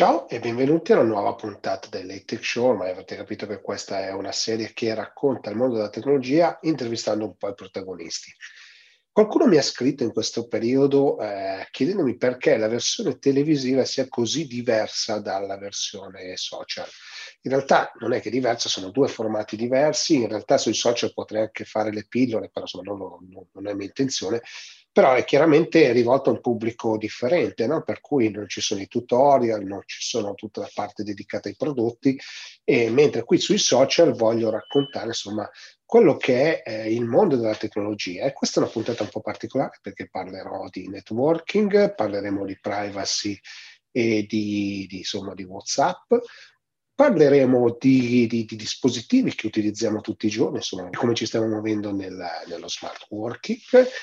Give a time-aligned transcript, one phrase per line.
[0.00, 2.68] Ciao e benvenuti a una nuova puntata dell'Ethic Show.
[2.68, 7.26] Ormai avrete capito che questa è una serie che racconta il mondo della tecnologia intervistando
[7.26, 8.32] un po' i protagonisti.
[9.12, 14.46] Qualcuno mi ha scritto in questo periodo eh, chiedendomi perché la versione televisiva sia così
[14.46, 16.86] diversa dalla versione social.
[17.42, 20.14] In realtà non è che diversa, sono due formati diversi.
[20.14, 23.74] In realtà sui social potrei anche fare le pillole, però insomma non, non, non è
[23.74, 24.40] mia intenzione
[24.92, 27.82] però è chiaramente rivolto a un pubblico differente, no?
[27.82, 31.56] per cui non ci sono i tutorial, non ci sono tutta la parte dedicata ai
[31.56, 32.18] prodotti,
[32.64, 35.48] e mentre qui sui social voglio raccontare insomma
[35.84, 38.24] quello che è eh, il mondo della tecnologia.
[38.24, 43.38] E questa è una puntata un po' particolare perché parlerò di networking, parleremo di privacy
[43.92, 46.12] e di, di, insomma, di WhatsApp,
[47.00, 51.94] Parleremo di, di, di, dispositivi che utilizziamo tutti i giorni, insomma, come ci stiamo muovendo
[51.94, 53.58] nel, nello smart working.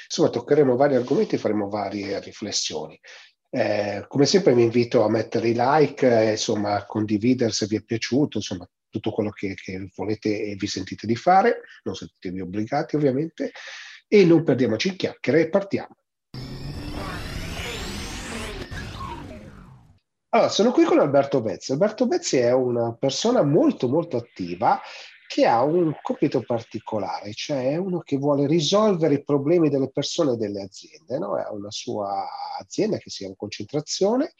[0.05, 2.99] Insomma, toccheremo vari argomenti e faremo varie riflessioni.
[3.51, 7.75] Eh, come sempre vi invito a mettere i like, eh, insomma, a condividere se vi
[7.75, 12.41] è piaciuto, insomma, tutto quello che, che volete e vi sentite di fare, non sentitevi
[12.41, 13.51] obbligati ovviamente,
[14.07, 15.97] e non perdiamoci in chiacchiere e partiamo.
[20.29, 21.71] Allora, sono qui con Alberto Bezzi.
[21.71, 24.79] Alberto Bezzi è una persona molto molto attiva
[25.27, 30.33] che ha un compito particolare, cioè è uno che vuole risolvere i problemi delle persone
[30.33, 31.17] e delle aziende.
[31.17, 31.35] No?
[31.35, 32.25] Ha una sua
[32.59, 34.33] azienda che si chiama Concentrazione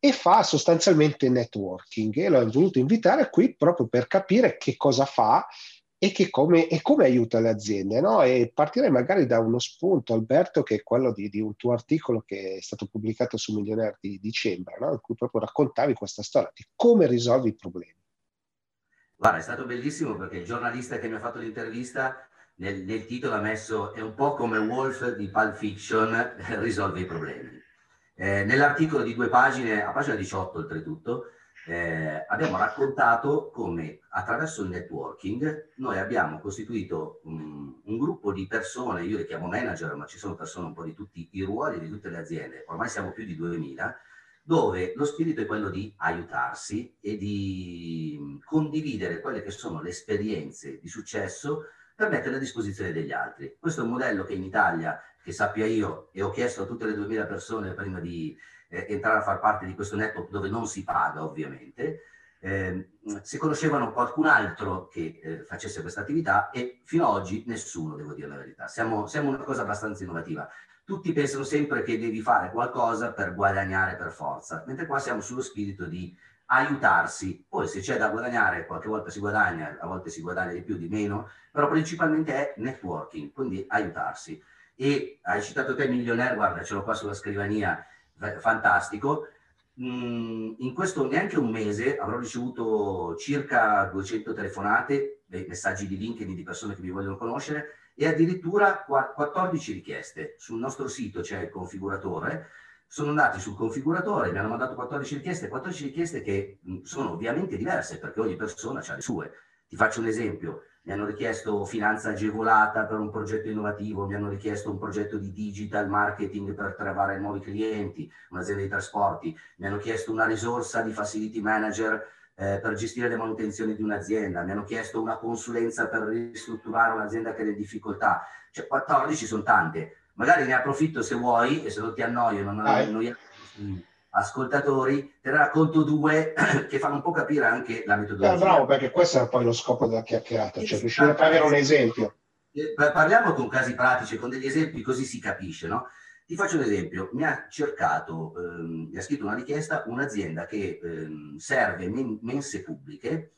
[0.00, 5.46] e fa sostanzialmente networking e l'ho voluto invitare qui proprio per capire che cosa fa
[6.02, 8.00] e, che come, e come aiuta le aziende.
[8.00, 8.22] No?
[8.22, 12.22] E partirei magari da uno spunto, Alberto, che è quello di, di un tuo articolo
[12.22, 14.92] che è stato pubblicato su Milionaire di dicembre, no?
[14.92, 17.98] in cui proprio raccontavi questa storia di come risolvi i problemi.
[19.14, 23.34] Guarda, è stato bellissimo perché il giornalista che mi ha fatto l'intervista nel, nel titolo
[23.34, 27.60] ha messo è un po' come Wolf di Pulp Fiction risolve i problemi.
[28.14, 31.24] Eh, nell'articolo di due pagine, a pagina 18 oltretutto,
[31.70, 39.04] eh, abbiamo raccontato come attraverso il networking noi abbiamo costituito um, un gruppo di persone,
[39.04, 41.88] io le chiamo manager, ma ci sono persone un po' di tutti i ruoli di
[41.88, 43.96] tutte le aziende, ormai siamo più di 2000,
[44.42, 49.90] dove lo spirito è quello di aiutarsi e di mm, condividere quelle che sono le
[49.90, 53.56] esperienze di successo per metterle a disposizione degli altri.
[53.60, 56.86] Questo è un modello che in Italia, che sappia io, e ho chiesto a tutte
[56.86, 58.36] le 2000 persone prima di
[58.70, 62.04] eh, entrare a far parte di questo network dove non si paga ovviamente,
[62.42, 62.88] eh,
[63.20, 68.14] se conoscevano qualcun altro che eh, facesse questa attività e fino ad oggi nessuno, devo
[68.14, 68.66] dire la verità.
[68.66, 70.48] Siamo, siamo una cosa abbastanza innovativa.
[70.84, 75.42] Tutti pensano sempre che devi fare qualcosa per guadagnare per forza, mentre qua siamo sullo
[75.42, 76.16] spirito di
[76.46, 77.44] aiutarsi.
[77.46, 80.76] Poi se c'è da guadagnare, qualche volta si guadagna, a volte si guadagna di più,
[80.76, 84.42] di meno, però principalmente è networking, quindi aiutarsi.
[84.74, 87.84] E hai citato te milionaire, guarda, ce l'ho qua sulla scrivania,
[88.40, 89.28] fantastico.
[89.80, 96.42] Mm, in questo neanche un mese avrò ricevuto circa 200 telefonate, messaggi di LinkedIn di
[96.42, 100.34] persone che mi vogliono conoscere e addirittura 14 richieste.
[100.38, 102.48] Sul nostro sito c'è il configuratore.
[102.86, 107.56] Sono andati sul configuratore, mi hanno mandato 14 richieste, 14 richieste che mm, sono ovviamente
[107.56, 109.32] diverse perché ogni persona ha le sue.
[109.68, 114.28] Ti faccio un esempio mi hanno richiesto finanza agevolata per un progetto innovativo, mi hanno
[114.28, 119.76] richiesto un progetto di digital marketing per trovare nuovi clienti, un'azienda di trasporti, mi hanno
[119.76, 124.64] chiesto una risorsa di facility manager eh, per gestire le manutenzioni di un'azienda, mi hanno
[124.64, 130.44] chiesto una consulenza per ristrutturare un'azienda che è in difficoltà, cioè 14 sono tante, magari
[130.44, 133.16] ne approfitto se vuoi e se non ti annoio, non annoiamo
[134.10, 136.32] ascoltatori, te ne racconto due
[136.68, 138.34] che fanno un po' capire anche la metodologia.
[138.34, 141.54] Eh, bravo, perché questo è poi lo scopo della chiacchierata, cioè riuscire a fare un
[141.54, 142.16] esempio.
[142.52, 145.86] Eh, parliamo con casi pratici, con degli esempi, così si capisce, no?
[146.26, 150.80] Ti faccio un esempio, mi ha cercato, ehm, mi ha scritto una richiesta un'azienda che
[150.82, 153.32] ehm, serve men- mense pubbliche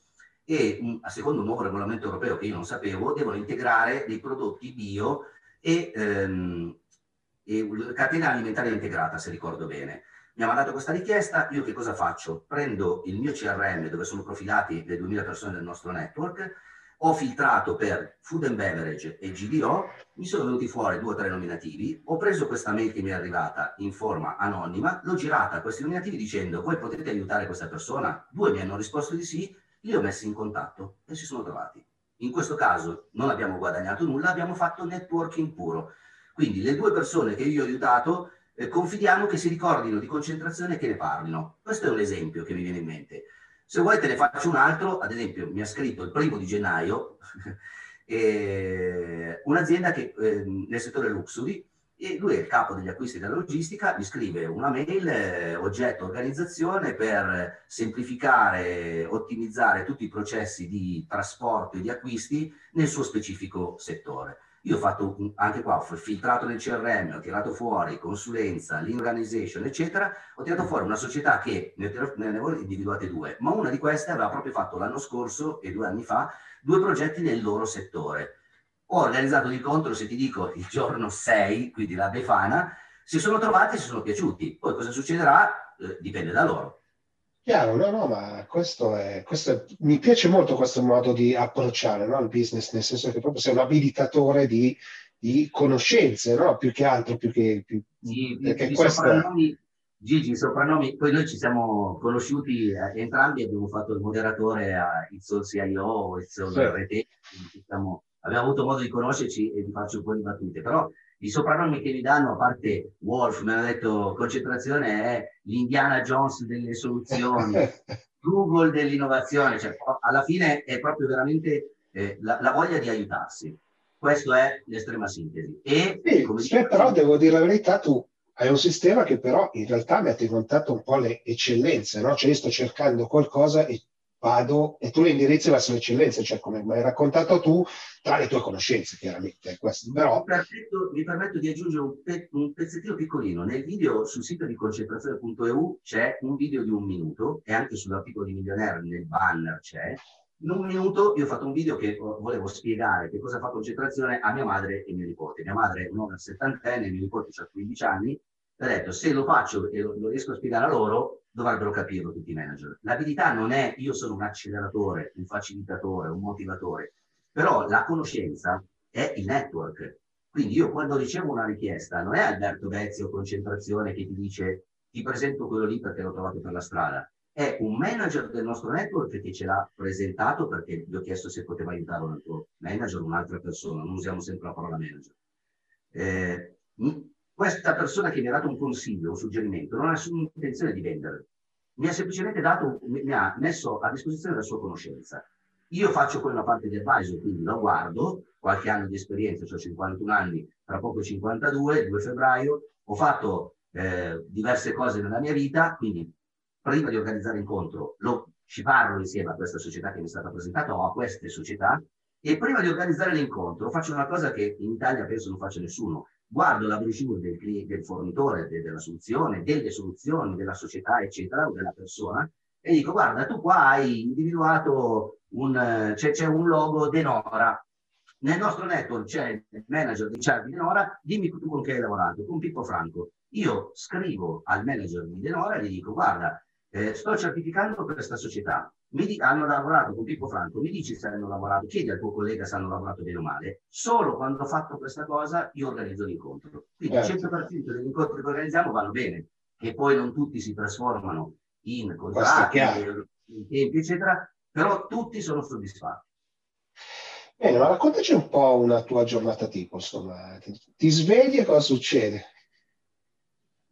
[0.45, 4.21] e un, a secondo un nuovo regolamento europeo che io non sapevo, devono integrare dei
[4.21, 5.27] prodotti bio
[5.61, 6.77] e, ehm,
[7.45, 10.03] e catena alimentare integrata, se ricordo bene
[10.35, 12.45] mi ha mandato questa richiesta, io che cosa faccio?
[12.49, 16.55] Prendo il mio CRM dove sono profilati le 2000 persone del nostro network,
[17.05, 21.29] ho filtrato per food and beverage e GDO, mi sono venuti fuori due o tre
[21.29, 25.61] nominativi, ho preso questa mail che mi è arrivata in forma anonima, l'ho girata a
[25.61, 28.27] questi nominativi dicendo voi potete aiutare questa persona?
[28.31, 31.85] Due mi hanno risposto di sì, li ho messi in contatto e si sono trovati.
[32.19, 35.95] In questo caso non abbiamo guadagnato nulla, abbiamo fatto networking puro.
[36.33, 40.75] Quindi le due persone che io ho aiutato eh, confidiamo che si ricordino di concentrazione
[40.75, 41.59] e che ne parlino.
[41.63, 43.25] Questo è un esempio che mi viene in mente.
[43.65, 46.47] Se vuoi te ne faccio un altro, ad esempio mi ha scritto il primo di
[46.47, 47.19] gennaio
[48.05, 51.67] eh, un'azienda che, eh, nel settore luxury
[51.97, 56.05] e lui è il capo degli acquisti della logistica, mi scrive una mail eh, oggetto
[56.05, 63.77] organizzazione per semplificare, ottimizzare tutti i processi di trasporto e di acquisti nel suo specifico
[63.79, 64.39] settore.
[64.63, 70.13] Io ho fatto anche qua, ho filtrato nel CRM, ho tirato fuori consulenza, l'organization, eccetera,
[70.37, 74.13] ho tirato fuori una società che ne, ne avevo individuate due, ma una di queste
[74.13, 78.37] aveva proprio fatto l'anno scorso e due anni fa due progetti nel loro settore
[78.95, 83.77] ho organizzato l'incontro, se ti dico, il giorno 6, quindi la Befana, si sono trovati
[83.77, 84.59] e si sono piaciuti.
[84.59, 86.82] Poi cosa succederà eh, dipende da loro.
[87.45, 92.07] Chiaro, no, no, ma questo è, questo è, mi piace molto questo modo di approcciare
[92.07, 94.77] no, il business, nel senso che proprio sei un abilitatore di,
[95.19, 96.57] di conoscenze, no?
[96.57, 97.65] più che altro, più che...
[97.67, 99.03] Più, sì, perché i questo...
[99.03, 99.59] soprannomi,
[99.97, 105.43] Gigi, soprannomi, poi noi ci siamo conosciuti eh, entrambi, abbiamo fatto il moderatore a All
[105.43, 106.43] CIO, All sì.
[106.45, 107.07] RT,
[107.67, 110.89] abbiamo avuto modo di conoscerci e di farci un po' di battute, però
[111.23, 116.45] i soprannomi che mi danno, a parte Wolf, mi hanno detto concentrazione è l'Indiana Jones
[116.45, 117.55] delle soluzioni,
[118.21, 123.57] Google dell'innovazione, cioè alla fine è proprio veramente eh, la, la, voglia di aiutarsi.
[123.97, 125.61] Questo è l'estrema sintesi.
[125.63, 128.05] E, sì, come sì, però devo dire la verità, tu
[128.35, 132.17] hai un sistema che però in realtà mette in contatto un po' le eccellenze, no?
[132.17, 133.81] Cioè io sto cercando qualcosa e
[134.23, 137.65] vado e tu le indirizzi verso l'eccellenza, cioè come mi hai raccontato tu,
[138.01, 139.57] tra le tue conoscenze chiaramente.
[139.59, 140.19] Questo, però...
[140.19, 143.43] mi, permetto, mi, permetto, di aggiungere un, pe- un, pezzettino piccolino.
[143.43, 148.27] Nel video sul sito di concentrazione.eu c'è un video di un minuto e anche sull'articolo
[148.27, 149.93] di Milionaire nel banner c'è.
[150.43, 154.21] In un minuto io ho fatto un video che volevo spiegare che cosa fa concentrazione
[154.21, 155.43] a mia madre e mio nipote.
[155.43, 158.21] Mia madre è un'ora settantenne, mio nipote ha 15 anni.
[158.59, 162.31] Ho detto, se lo faccio e lo riesco a spiegare a loro, dovrebbero capirlo tutti
[162.31, 162.79] i manager.
[162.83, 166.93] L'abilità non è io sono un acceleratore, un facilitatore, un motivatore,
[167.31, 170.01] però la conoscenza è il network.
[170.31, 174.67] Quindi io quando ricevo una richiesta, non è Alberto Vezzi o concentrazione che ti dice
[174.91, 178.71] ti presento quello lì perché l'ho trovato per la strada, è un manager del nostro
[178.71, 183.01] network che ce l'ha presentato perché gli ho chiesto se poteva aiutare un altro manager,
[183.01, 185.15] un'altra persona, non usiamo sempre la parola manager.
[185.91, 186.57] Eh,
[187.35, 190.81] questa persona che mi ha dato un consiglio, un suggerimento, non ha nessuna intenzione di
[190.81, 191.27] vendere.
[191.75, 195.25] Mi ha semplicemente dato, mi ha messo a disposizione la sua conoscenza.
[195.69, 200.13] Io faccio quella parte di advisor, quindi lo guardo, qualche anno di esperienza, ho 51
[200.13, 206.13] anni, tra poco 52, 2 febbraio, ho fatto eh, diverse cose nella mia vita, quindi
[206.61, 210.31] prima di organizzare l'incontro lo, ci parlo insieme a questa società che mi è stata
[210.31, 211.83] presentata o a queste società
[212.21, 216.09] e prima di organizzare l'incontro faccio una cosa che in Italia penso non faccia nessuno,
[216.33, 221.53] guardo la brochure del, del fornitore, de, della soluzione, delle soluzioni, della società, eccetera, o
[221.53, 222.29] della persona,
[222.61, 227.63] e dico, guarda, tu qua hai individuato un, c'è, c'è un logo Denora.
[228.21, 232.25] Nel nostro network c'è il manager di Charlie Denora, dimmi tu con che hai lavorato,
[232.25, 233.11] con Pippo Franco.
[233.35, 238.73] Io scrivo al manager di Denora e gli dico, guarda, eh, sto certificando questa società,
[238.93, 242.45] mi hanno lavorato con Pippo Franco, mi dici se hanno lavorato, chiedi al tuo collega
[242.45, 243.63] se hanno lavorato bene o male.
[243.69, 246.67] Solo quando ho fatto questa cosa io organizzo l'incontro.
[246.77, 251.37] Quindi il 100% degli incontri che organizziamo vanno bene, che poi non tutti si trasformano
[251.67, 256.11] in contratti, in tempi, eccetera, però tutti sono soddisfatti.
[257.37, 261.61] Bene, ma raccontaci un po' una tua giornata tipo, insomma, ti, ti svegli e cosa
[261.61, 262.27] succede?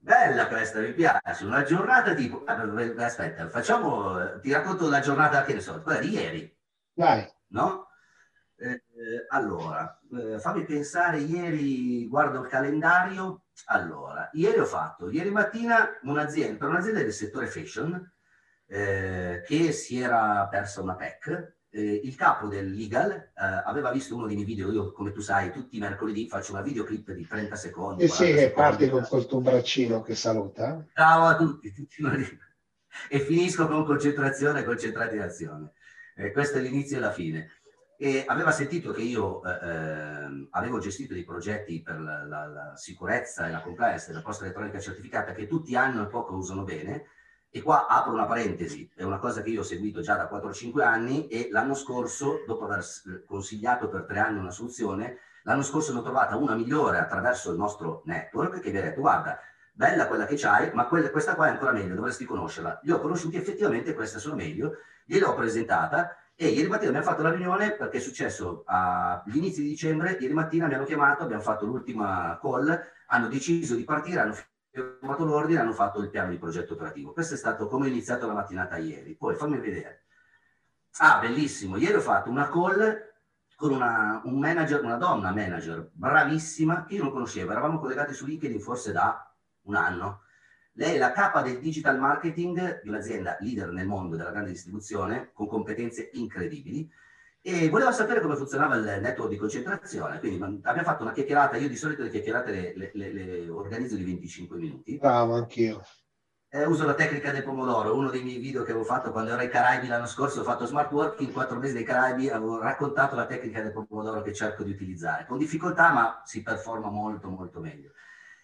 [0.02, 1.44] Bella questa, mi piace.
[1.44, 2.42] Una giornata tipo.
[2.44, 4.40] Aspetta, facciamo.
[4.40, 6.58] Ti racconto la giornata che ne so, quella di ieri.
[6.94, 7.30] Vai.
[7.48, 7.88] No?
[8.56, 8.82] Eh,
[9.28, 13.44] allora, eh, fammi pensare, ieri guardo il calendario.
[13.66, 18.12] Allora, ieri ho fatto, ieri mattina, un'azienda, per un'azienda del settore fashion
[18.66, 24.16] eh, che si era persa una PEC eh, il capo del legal eh, aveva visto
[24.16, 27.26] uno dei miei video, io come tu sai tutti i mercoledì faccio una videoclip di
[27.26, 28.02] 30 secondi.
[28.04, 30.84] E sì, che parti con quel tuo braccino che saluta.
[30.94, 32.02] Ciao a tutti, tutti
[33.08, 35.72] e finisco con concentrazione, concentrati in azione.
[36.16, 37.50] Eh, questo è l'inizio e la fine.
[37.96, 42.76] E aveva sentito che io eh, ehm, avevo gestito dei progetti per la, la, la
[42.76, 47.04] sicurezza e la compliance della posta elettronica certificata che tutti hanno e poco usano bene
[47.50, 50.82] e qua apro una parentesi, è una cosa che io ho seguito già da 4-5
[50.82, 52.84] anni e l'anno scorso, dopo aver
[53.26, 57.58] consigliato per tre anni una soluzione, l'anno scorso ne ho trovata una migliore attraverso il
[57.58, 59.38] nostro network che mi ha detto guarda,
[59.72, 62.80] bella quella che c'hai, ma quella, questa qua è ancora meglio, dovresti conoscerla.
[62.82, 67.30] Li ho conosciuti effettivamente, queste sono meglio, gliel'ho presentata e ieri mattina abbiamo fatto la
[67.30, 72.38] riunione perché è successo all'inizio di dicembre, ieri mattina mi hanno chiamato, abbiamo fatto l'ultima
[72.40, 74.34] call, hanno deciso di partire, hanno
[74.70, 77.12] firmato l'ordine hanno fatto il piano di progetto operativo.
[77.12, 79.16] Questo è stato come è iniziato la mattinata ieri.
[79.16, 80.06] Poi fammi vedere.
[80.98, 81.76] Ah, bellissimo.
[81.76, 83.08] Ieri ho fatto una call
[83.56, 88.24] con una, un manager, una donna manager bravissima che io non conoscevo, eravamo collegati su
[88.24, 90.22] LinkedIn forse da un anno.
[90.74, 95.30] Lei è la capa del digital marketing di un'azienda leader nel mondo della grande distribuzione,
[95.34, 96.90] con competenze incredibili,
[97.42, 100.18] e voleva sapere come funzionava il network di concentrazione.
[100.18, 103.96] Quindi abbiamo fatto una chiacchierata, io di solito le chiacchierate le, le, le, le organizzo
[103.96, 104.98] di 25 minuti.
[104.98, 105.82] Bravo, anch'io
[106.52, 109.40] eh, uso la tecnica del pomodoro, uno dei miei video che avevo fatto quando ero
[109.40, 113.26] ai Caraibi l'anno scorso, ho fatto smart working, quattro mesi dei Caraibi, avevo raccontato la
[113.26, 117.92] tecnica del pomodoro che cerco di utilizzare, con difficoltà ma si performa molto molto meglio.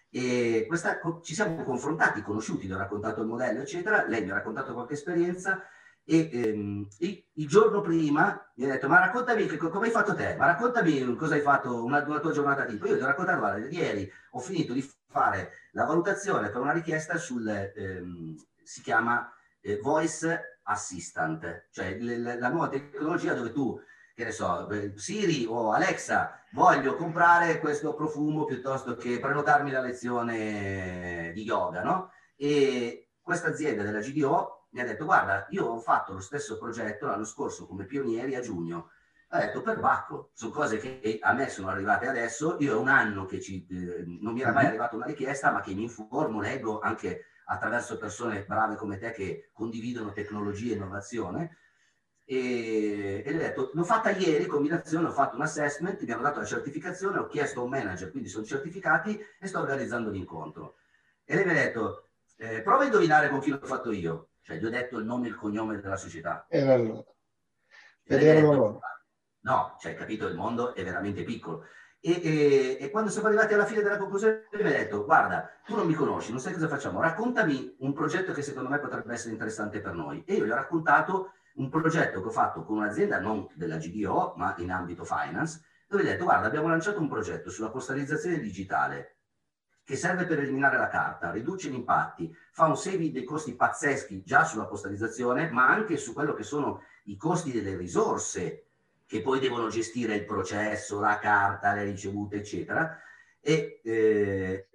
[0.09, 4.35] E questa, ci siamo confrontati, conosciuti, le ho raccontato il modello, eccetera, lei mi ha
[4.35, 5.61] raccontato qualche esperienza
[6.09, 10.35] e ehm, il, giorno prima mi ha detto ma raccontami che, come hai fatto te,
[10.37, 12.87] ma raccontami cosa hai fatto una, una tua giornata tipo.
[12.87, 17.17] Io ti ho raccontato, guarda, ieri ho finito di fare la valutazione per una richiesta
[17.17, 23.77] sul, ehm, si chiama eh, Voice Assistant, cioè l- la nuova tecnologia dove tu,
[24.15, 31.33] che ne so, Siri o Alexa, voglio comprare questo profumo piuttosto che prenotarmi la lezione
[31.33, 32.11] di yoga, no?
[32.37, 37.07] E questa azienda della GDO mi ha detto, guarda, io ho fatto lo stesso progetto
[37.07, 38.89] l'anno scorso come pionieri a giugno,
[39.29, 42.87] ha detto per Bacco, sono cose che a me sono arrivate adesso, io è un
[42.87, 44.69] anno che ci, eh, non mi era mai mhm.
[44.69, 49.49] arrivata una richiesta, ma che mi informo, leggo anche attraverso persone brave come te che
[49.53, 51.57] condividono tecnologia e innovazione.
[52.23, 56.23] E, e le ho detto, l'ho fatta ieri, combinazione, ho fatto un assessment, mi hanno
[56.23, 60.75] dato la certificazione, ho chiesto a un manager, quindi sono certificati e sto organizzando l'incontro.
[61.23, 64.29] E lei mi ha detto, eh, prova a indovinare con chi l'ho fatto io.
[64.47, 66.45] Cioè, gli ho detto il nome e il cognome della società.
[66.47, 66.63] E
[68.39, 68.79] loro.
[69.41, 71.65] No, cioè, capito, il mondo è veramente piccolo.
[71.99, 75.75] E, e, e, quando siamo arrivati alla fine della conclusione mi ha detto, guarda, tu
[75.75, 79.33] non mi conosci, non sai cosa facciamo, raccontami un progetto che secondo me potrebbe essere
[79.33, 80.23] interessante per noi.
[80.25, 84.35] E io gli ho raccontato un progetto che ho fatto con un'azienda non della GDO,
[84.37, 89.16] ma in ambito finance, dove ho detto, guarda, abbiamo lanciato un progetto sulla postalizzazione digitale
[89.87, 94.21] che serve per eliminare la carta, riduce gli impatti, fa un saving dei costi pazzeschi
[94.21, 98.65] già sulla postalizzazione, ma anche su quello che sono i costi delle risorse
[99.05, 102.99] che poi devono gestire il processo, la carta, le ricevute, eccetera.
[103.39, 104.67] E eh,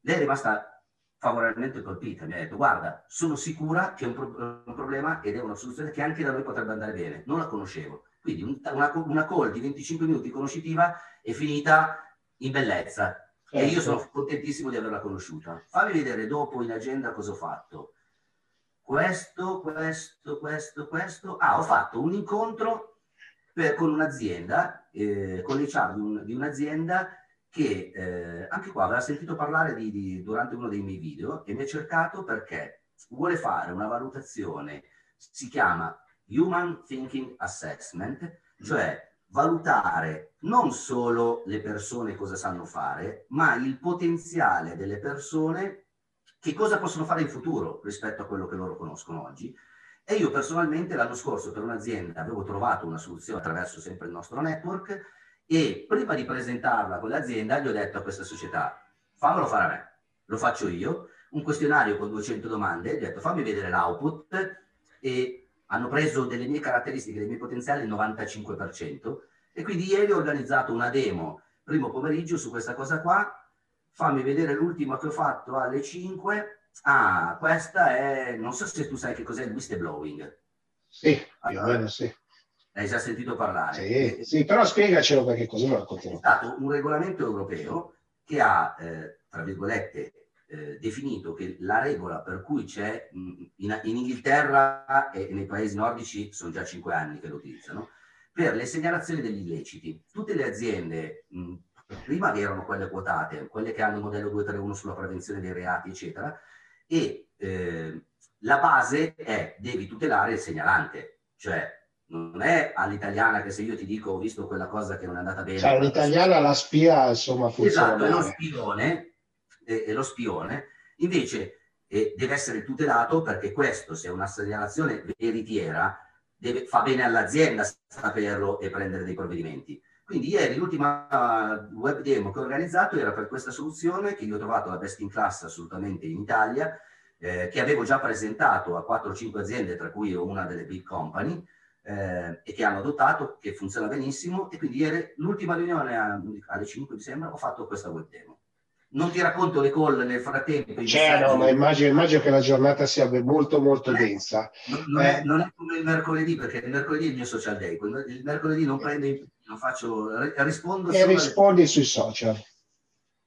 [0.00, 0.82] lei è rimasta
[1.18, 5.36] favorevolmente colpita, mi ha detto guarda, sono sicura che è un, pro- un, problema ed
[5.36, 8.06] è una soluzione che anche da noi potrebbe andare bene, non la conoscevo.
[8.20, 13.21] Quindi un, una, una call di 25 minuti conoscitiva è finita in bellezza
[13.54, 15.62] e io sono contentissimo di averla conosciuta.
[15.66, 17.92] Fammi vedere dopo in agenda cosa ho fatto.
[18.80, 21.36] Questo, questo, questo, questo.
[21.36, 23.00] Ah, ho fatto un incontro
[23.52, 27.10] per, con un'azienda, eh, con l'HR di, un, di un'azienda
[27.50, 31.52] che eh, anche qua aveva sentito parlare di, di, durante uno dei miei video e
[31.52, 35.94] mi ha cercato perché vuole fare una valutazione, si chiama
[36.28, 44.76] Human Thinking Assessment, cioè valutare non solo le persone cosa sanno fare, ma il potenziale
[44.76, 45.84] delle persone
[46.38, 49.54] che cosa possono fare in futuro rispetto a quello che loro conoscono oggi.
[50.04, 54.40] E io personalmente l'anno scorso per un'azienda avevo trovato una soluzione attraverso sempre il nostro
[54.40, 55.00] network
[55.46, 58.84] e prima di presentarla con l'azienda gli ho detto a questa società,
[59.14, 59.90] fammelo fare a me,
[60.26, 64.60] lo faccio io, un questionario con 200 domande, gli ho detto fammi vedere l'output.
[65.00, 65.41] E
[65.72, 69.16] hanno preso delle mie caratteristiche, dei miei potenziali il 95%
[69.52, 73.30] e quindi ieri ho organizzato una demo primo pomeriggio su questa cosa qua,
[73.90, 78.96] fammi vedere l'ultima che ho fatto alle 5 Ah, questa è, non so se tu
[78.96, 80.38] sai che cos'è il whistleblowing.
[80.88, 82.12] Sì, meno sì.
[82.72, 83.74] Hai già sentito parlare?
[83.74, 86.16] Sì, sì però spiegacelo perché così lo raccontiamo.
[86.16, 90.12] È stato un regolamento europeo che ha, eh, tra virgolette,
[90.52, 96.30] eh, definito che la regola per cui c'è in, in, Inghilterra e nei paesi nordici
[96.30, 97.88] sono già cinque anni che lo utilizzano,
[98.30, 100.04] per le segnalazioni degli illeciti.
[100.12, 101.54] Tutte le aziende, mh,
[102.04, 105.88] prima che erano quelle quotate, quelle che hanno il modello 231 sulla prevenzione dei reati,
[105.88, 106.38] eccetera,
[106.86, 108.04] e eh,
[108.40, 111.66] la base è devi tutelare il segnalante, cioè
[112.08, 115.20] non è all'italiana che se io ti dico ho visto quella cosa che non è
[115.20, 115.58] andata bene.
[115.58, 117.94] Cioè, l'italiana la spia insomma funziona.
[117.94, 119.11] Esatto, è lo spione,
[119.64, 121.58] è lo spione, invece
[121.92, 125.98] eh, deve essere tutelato perché questo, se è una segnalazione veritiera,
[126.34, 129.80] deve, fa bene all'azienda saperlo e prendere dei provvedimenti.
[130.04, 134.38] Quindi ieri l'ultima web demo che ho organizzato era per questa soluzione che io ho
[134.38, 136.76] trovato la best in class assolutamente in Italia,
[137.18, 141.46] eh, che avevo già presentato a 4-5 aziende, tra cui una delle big company,
[141.82, 144.50] eh, e che hanno adottato, che funziona benissimo.
[144.50, 145.96] E quindi ieri, l'ultima riunione
[146.46, 148.31] alle 5 mi sembra, ho fatto questa web demo
[148.92, 150.84] non ti racconto le call nel frattempo.
[150.84, 154.50] Certo, ma immagino, immagino, che la giornata sia molto molto non densa.
[154.66, 155.18] Non, non, eh.
[155.18, 158.22] è, non, è, come il mercoledì, perché il mercoledì è il mio social day, il
[158.24, 159.06] mercoledì non prendo
[159.46, 160.08] non faccio,
[160.42, 161.68] rispondo e rispondi alle...
[161.68, 162.36] sui social.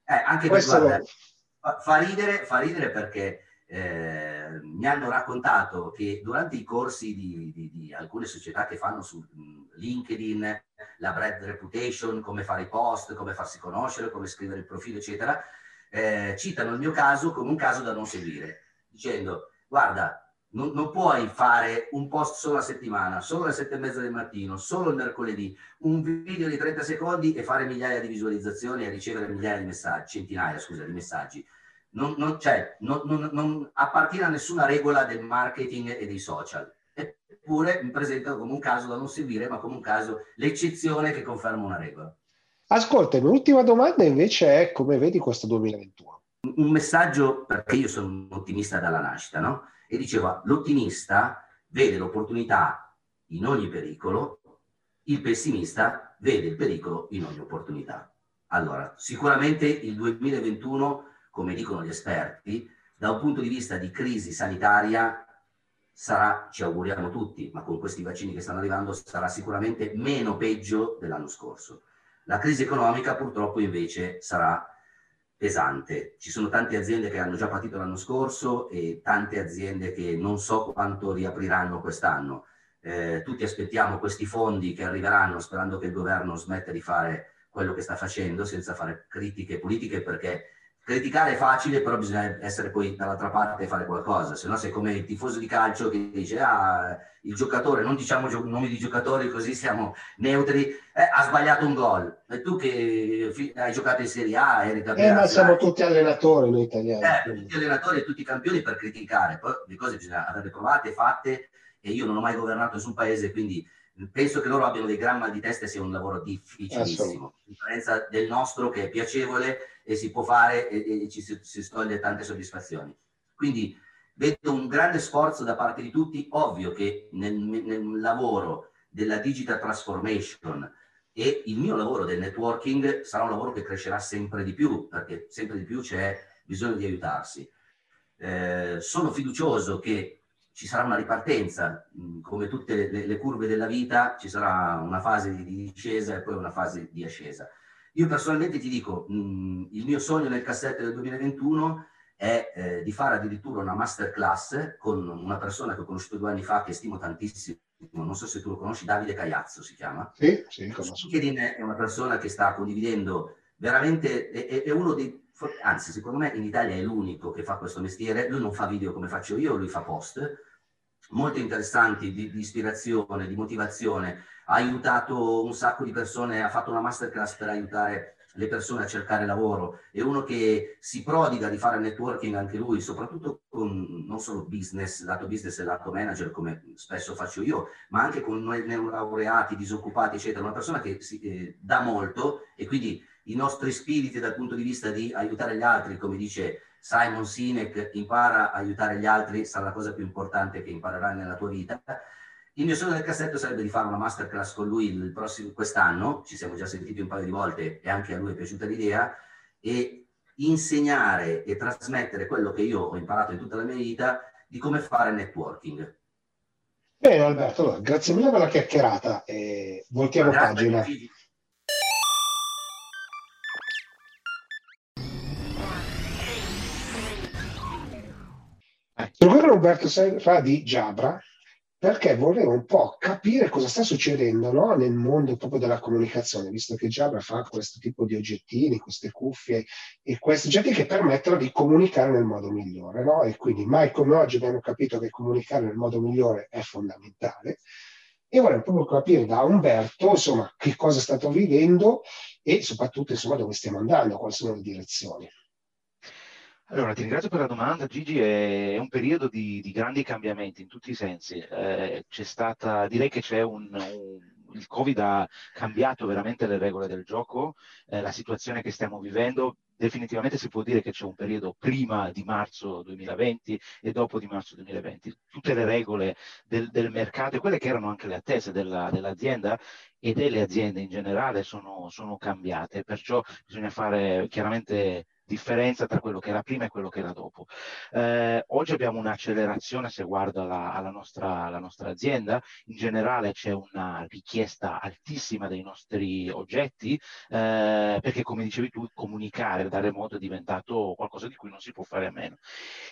[0.07, 6.21] Eh, anche Questo per, guarda, fa, ridere, fa ridere perché eh, mi hanno raccontato che
[6.23, 9.23] durante i corsi di, di, di, alcune società che fanno su
[9.75, 10.63] LinkedIn,
[10.99, 15.41] la brand reputation, come fare i post, come farsi conoscere, come scrivere il profilo, eccetera,
[15.89, 20.89] eh, citano il mio caso come un caso da non seguire, dicendo guarda, non, non,
[20.91, 24.89] puoi fare un post solo a settimana, solo alle sette e mezza del mattino, solo
[24.89, 29.59] il mercoledì, un video di 30 secondi e fare migliaia di visualizzazioni e ricevere migliaia
[29.59, 31.45] di messaggi, centinaia, scusa, di messaggi.
[31.95, 36.71] Non, non, cioè, non, non, appartiene a nessuna regola del marketing e dei social.
[36.93, 41.23] Eppure mi presentano come un caso da non seguire, ma come un caso, l'eccezione che
[41.23, 42.13] conferma una regola.
[42.67, 46.21] Ascolta, l'ultima domanda invece è come vedi questo 2021?
[46.55, 49.63] Un messaggio, perché io sono un ottimista dalla nascita, no?
[49.87, 52.95] e diceva l'ottimista vede l'opportunità
[53.27, 54.41] in ogni pericolo,
[55.03, 58.11] il pessimista vede il pericolo in ogni opportunità.
[58.47, 61.03] Allora, sicuramente il 2021,
[61.35, 62.65] come dicono gli esperti,
[62.95, 65.27] da un punto di vista di crisi sanitaria
[65.91, 70.97] sarà, ci auguriamo tutti, ma con questi vaccini che stanno arrivando, sarà sicuramente meno peggio
[70.97, 71.81] dell'anno scorso.
[72.23, 74.65] La crisi economica purtroppo invece sarà
[75.35, 76.15] pesante.
[76.19, 80.39] Ci sono tante aziende che hanno già partito l'anno scorso e tante aziende che non
[80.39, 82.45] so quanto riapriranno quest'anno.
[82.79, 87.73] Eh, tutti aspettiamo questi fondi che arriveranno sperando che il governo smetta di fare quello
[87.73, 90.54] che sta facendo senza fare critiche politiche perché
[90.85, 94.69] criticare è facile, però bisogna essere poi dall'altra parte e fare qualcosa, se no sei
[94.69, 98.77] come il tifoso di calcio che dice ah, il giocatore, non diciamo gio- nomi di
[98.77, 102.25] giocatori così siamo neutri, eh, ha sbagliato un gol.
[102.29, 105.09] E tu che hai giocato in Serie A, eri campione.
[105.09, 107.03] Eh, ma siamo tutti allenatori noi italiani.
[107.03, 111.49] Eh, tutti allenatori e tutti campioni per criticare, poi le cose bisogna averle provate, fatte,
[111.81, 113.67] e io non ho mai governato nessun paese, quindi
[114.11, 117.41] penso che loro abbiano dei gran mal di testa e sia un lavoro difficilissimo, a
[117.43, 121.69] differenza del nostro che è piacevole e si può fare e, e ci si, si
[121.69, 122.93] toglie tante soddisfazioni.
[123.35, 123.77] Quindi
[124.15, 129.59] vedo un grande sforzo da parte di tutti, ovvio che nel, nel lavoro della digital
[129.59, 130.69] transformation
[131.13, 135.27] e il mio lavoro del networking sarà un lavoro che crescerà sempre di più, perché
[135.29, 137.49] sempre di più c'è bisogno di aiutarsi.
[138.17, 141.85] Eh, sono fiducioso che ci sarà una ripartenza,
[142.21, 146.35] come tutte le, le, curve della vita, ci sarà una fase di discesa e poi
[146.35, 147.47] una fase di ascesa.
[147.97, 152.91] Io personalmente ti dico, mh, il mio sogno nel cassetto del 2021 è eh, di
[152.91, 156.97] fare addirittura una masterclass con una persona che ho conosciuto due anni fa, che stimo
[156.97, 157.57] tantissimo,
[157.91, 160.09] non so se tu lo conosci, Davide Cagliazzo si chiama.
[160.13, 161.07] Sì, sì, conosco.
[161.07, 165.23] LinkedIn è una persona che sta condividendo veramente, è, è uno dei
[165.63, 168.93] anzi secondo me in Italia è l'unico che fa questo mestiere, lui non fa video
[168.93, 170.21] come faccio io, lui fa post,
[171.09, 176.71] molto interessanti di, di, ispirazione, di motivazione, ha aiutato un sacco di persone, ha fatto
[176.71, 181.57] una masterclass per aiutare le persone a cercare lavoro, è uno che si prodiga di
[181.57, 186.63] fare networking anche lui, soprattutto con non solo business, lato business e lato manager come
[186.75, 191.79] spesso faccio io, ma anche con neolaureati, disoccupati, eccetera, una persona che si, eh, dà
[191.79, 196.17] molto e quindi i nostri spiriti dal punto di vista di aiutare gli altri, come
[196.17, 201.15] dice Simon Sinek, impara a aiutare gli altri, sarà la cosa più importante che imparerai
[201.15, 201.81] nella tua vita.
[202.57, 206.23] Il mio sogno del cassetto sarebbe di fare una masterclass con lui il prossimo, quest'anno,
[206.25, 209.13] ci siamo già sentiti un paio di volte e anche a lui è piaciuta l'idea,
[209.59, 214.57] e insegnare e trasmettere quello che io ho imparato in tutta la mia vita di
[214.57, 215.97] come fare networking.
[216.95, 220.85] Bene Alberto, allora, grazie mille per la chiacchierata e voltiamo grazie pagina.
[229.11, 231.21] Sono Roberto Serra di Giabra
[231.85, 234.73] perché volevo un po' capire cosa sta succedendo no?
[234.73, 239.65] nel mondo proprio della comunicazione, visto che Giabra fa questo tipo di oggettini, queste cuffie
[240.01, 243.03] e questi oggetti che permettono di comunicare nel modo migliore.
[243.03, 243.21] No?
[243.21, 247.59] E quindi mai come oggi abbiamo capito che comunicare nel modo migliore è fondamentale.
[248.27, 252.01] E volevo proprio capire da Umberto, insomma, che cosa è stato vivendo
[252.41, 255.29] e soprattutto, insomma, dove stiamo andando, quali sono le direzioni.
[256.69, 258.19] Allora, ti ringrazio per la domanda, Gigi.
[258.19, 261.37] È un periodo di, di grandi cambiamenti in tutti i sensi.
[261.37, 264.19] Eh, c'è stata, direi che c'è un, un,
[264.53, 267.53] il Covid ha cambiato veramente le regole del gioco,
[267.87, 269.57] eh, la situazione che stiamo vivendo.
[269.77, 274.25] Definitivamente si può dire che c'è un periodo prima di marzo 2020 e dopo di
[274.25, 275.15] marzo 2020.
[275.29, 276.15] Tutte le regole
[276.47, 279.59] del, del mercato e quelle che erano anche le attese della, dell'azienda
[279.99, 286.19] e delle aziende in generale sono, sono cambiate, perciò bisogna fare chiaramente differenza tra quello
[286.19, 287.45] che era prima e quello che era dopo.
[287.91, 293.51] Eh, oggi abbiamo un'accelerazione se guardo alla, alla, nostra, alla, nostra, azienda, in generale c'è
[293.51, 296.93] una richiesta altissima dei nostri oggetti,
[297.29, 301.71] eh, perché come dicevi tu, comunicare da remoto è diventato qualcosa di cui non si
[301.71, 302.37] può fare a meno.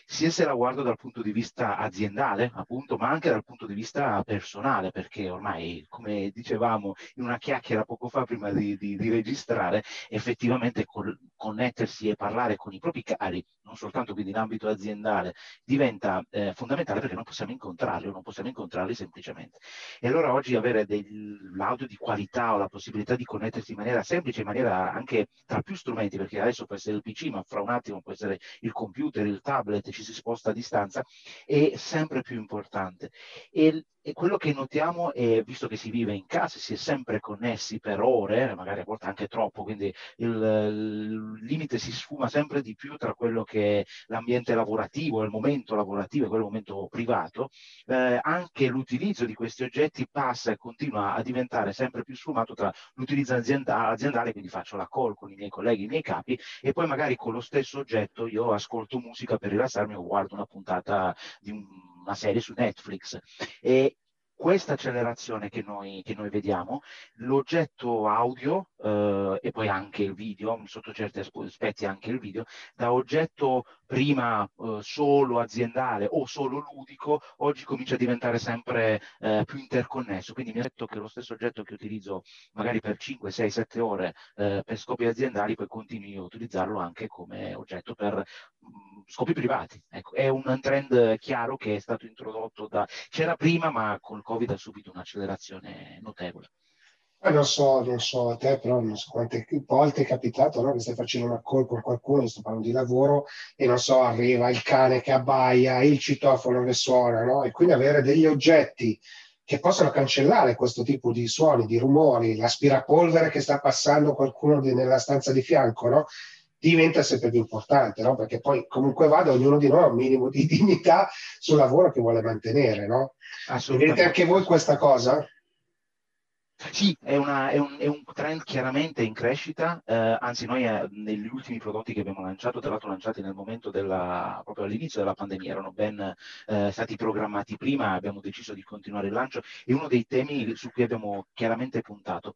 [0.06, 3.74] Sia se la guardo dal punto di vista aziendale, appunto, ma anche dal punto di
[3.74, 9.10] vista personale, perché ormai, come dicevamo in una chiacchiera poco fa prima di, di, di
[9.10, 14.68] registrare, effettivamente col, connettersi e parlare con i propri cari, non soltanto quindi in ambito
[14.68, 15.34] aziendale,
[15.64, 19.58] diventa eh, fondamentale perché non possiamo incontrarli o non possiamo incontrarli semplicemente.
[20.00, 20.86] E allora oggi avere
[21.56, 25.62] l'audio di qualità o la possibilità di connettersi in maniera semplice, in maniera anche tra
[25.62, 28.72] più strumenti, perché adesso può essere il PC, ma fra un attimo può essere il
[28.72, 31.04] computer, il tablet, ci si sposta a distanza,
[31.46, 33.10] è sempre più importante.
[33.52, 37.22] E e quello che notiamo è, visto che si vive in casa, si è sempre
[37.22, 42.62] connessi per ore, magari a volte anche troppo, quindi il, il limite si sfuma sempre
[42.62, 47.50] di più tra quello che è l'ambiente lavorativo, il momento lavorativo e quello momento privato,
[47.86, 52.72] eh, anche l'utilizzo di questi oggetti passa e continua a diventare sempre più sfumato tra
[52.96, 56.72] l'utilizzo aziendale, aziendale, quindi faccio la call con i miei colleghi, i miei capi, e
[56.72, 61.16] poi magari con lo stesso oggetto io ascolto musica per rilassarmi o guardo una puntata
[61.40, 61.66] di un
[62.04, 63.18] una serie su Netflix.
[63.62, 63.98] E
[64.44, 66.82] questa accelerazione che noi, che noi vediamo,
[67.20, 72.44] l'oggetto audio eh, e poi anche il video, sotto certi aspetti anche il video,
[72.76, 79.44] da oggetto prima eh, solo aziendale o solo ludico, oggi comincia a diventare sempre eh,
[79.46, 80.34] più interconnesso.
[80.34, 83.80] Quindi mi ha detto che lo stesso oggetto che utilizzo magari per 5, 6, 7
[83.82, 89.02] ore eh, per scopi aziendali, poi continui a utilizzarlo anche come oggetto per mh, mm,
[89.06, 89.80] scopi privati.
[89.88, 92.88] Ecco, è un trend chiaro che è stato introdotto da...
[93.10, 96.50] c'era prima, ma col Covid ha subito un'accelerazione notevole.
[97.26, 100.74] Eh, non so, non so a te, però non so quante volte è capitato no?
[100.74, 104.50] che stai facendo una call con qualcuno, sto parlando di lavoro, e non so, arriva
[104.50, 107.44] il cane che abbaia, il citofono che suona, no?
[107.44, 109.00] E quindi avere degli oggetti
[109.46, 114.74] che possono cancellare questo tipo di suoni, di rumori, l'aspirapolvere che sta passando qualcuno di,
[114.74, 116.06] nella stanza di fianco, no?
[116.58, 118.16] diventa sempre più importante, no?
[118.16, 121.10] perché poi comunque vada ognuno di noi ha un minimo di dignità
[121.40, 122.86] sul lavoro che vuole mantenere.
[122.86, 123.16] No?
[123.78, 125.26] Vedete anche voi questa cosa?
[126.72, 130.88] Sì, è, una, è, un, è, un, trend chiaramente in crescita, eh, anzi noi eh,
[130.92, 135.14] negli ultimi prodotti che abbiamo lanciato, tra l'altro lanciati nel momento della, proprio all'inizio della
[135.14, 136.16] pandemia, erano ben
[136.48, 140.72] eh, stati programmati prima, abbiamo deciso di continuare il lancio, è uno dei temi su
[140.72, 142.36] cui abbiamo chiaramente puntato.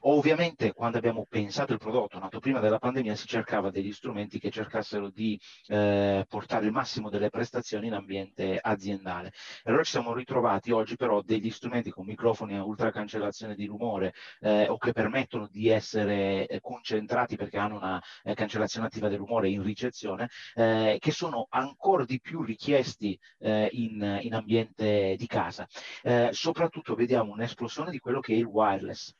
[0.00, 4.50] Ovviamente quando abbiamo pensato il prodotto nato prima della pandemia si cercava degli strumenti che
[4.50, 9.28] cercassero di eh, portare il massimo delle prestazioni in ambiente aziendale.
[9.28, 14.12] E allora ci siamo ritrovati oggi però degli strumenti con microfoni a ultracancellazione di rumore
[14.40, 19.18] eh, o che permettono di essere eh, concentrati perché hanno una eh, cancellazione attiva del
[19.18, 25.66] rumore in ricezione, eh, che sono ancora di più richiesti in, in, ambiente di casa.
[26.30, 29.14] soprattutto vediamo un'esplosione di quello che è il wireless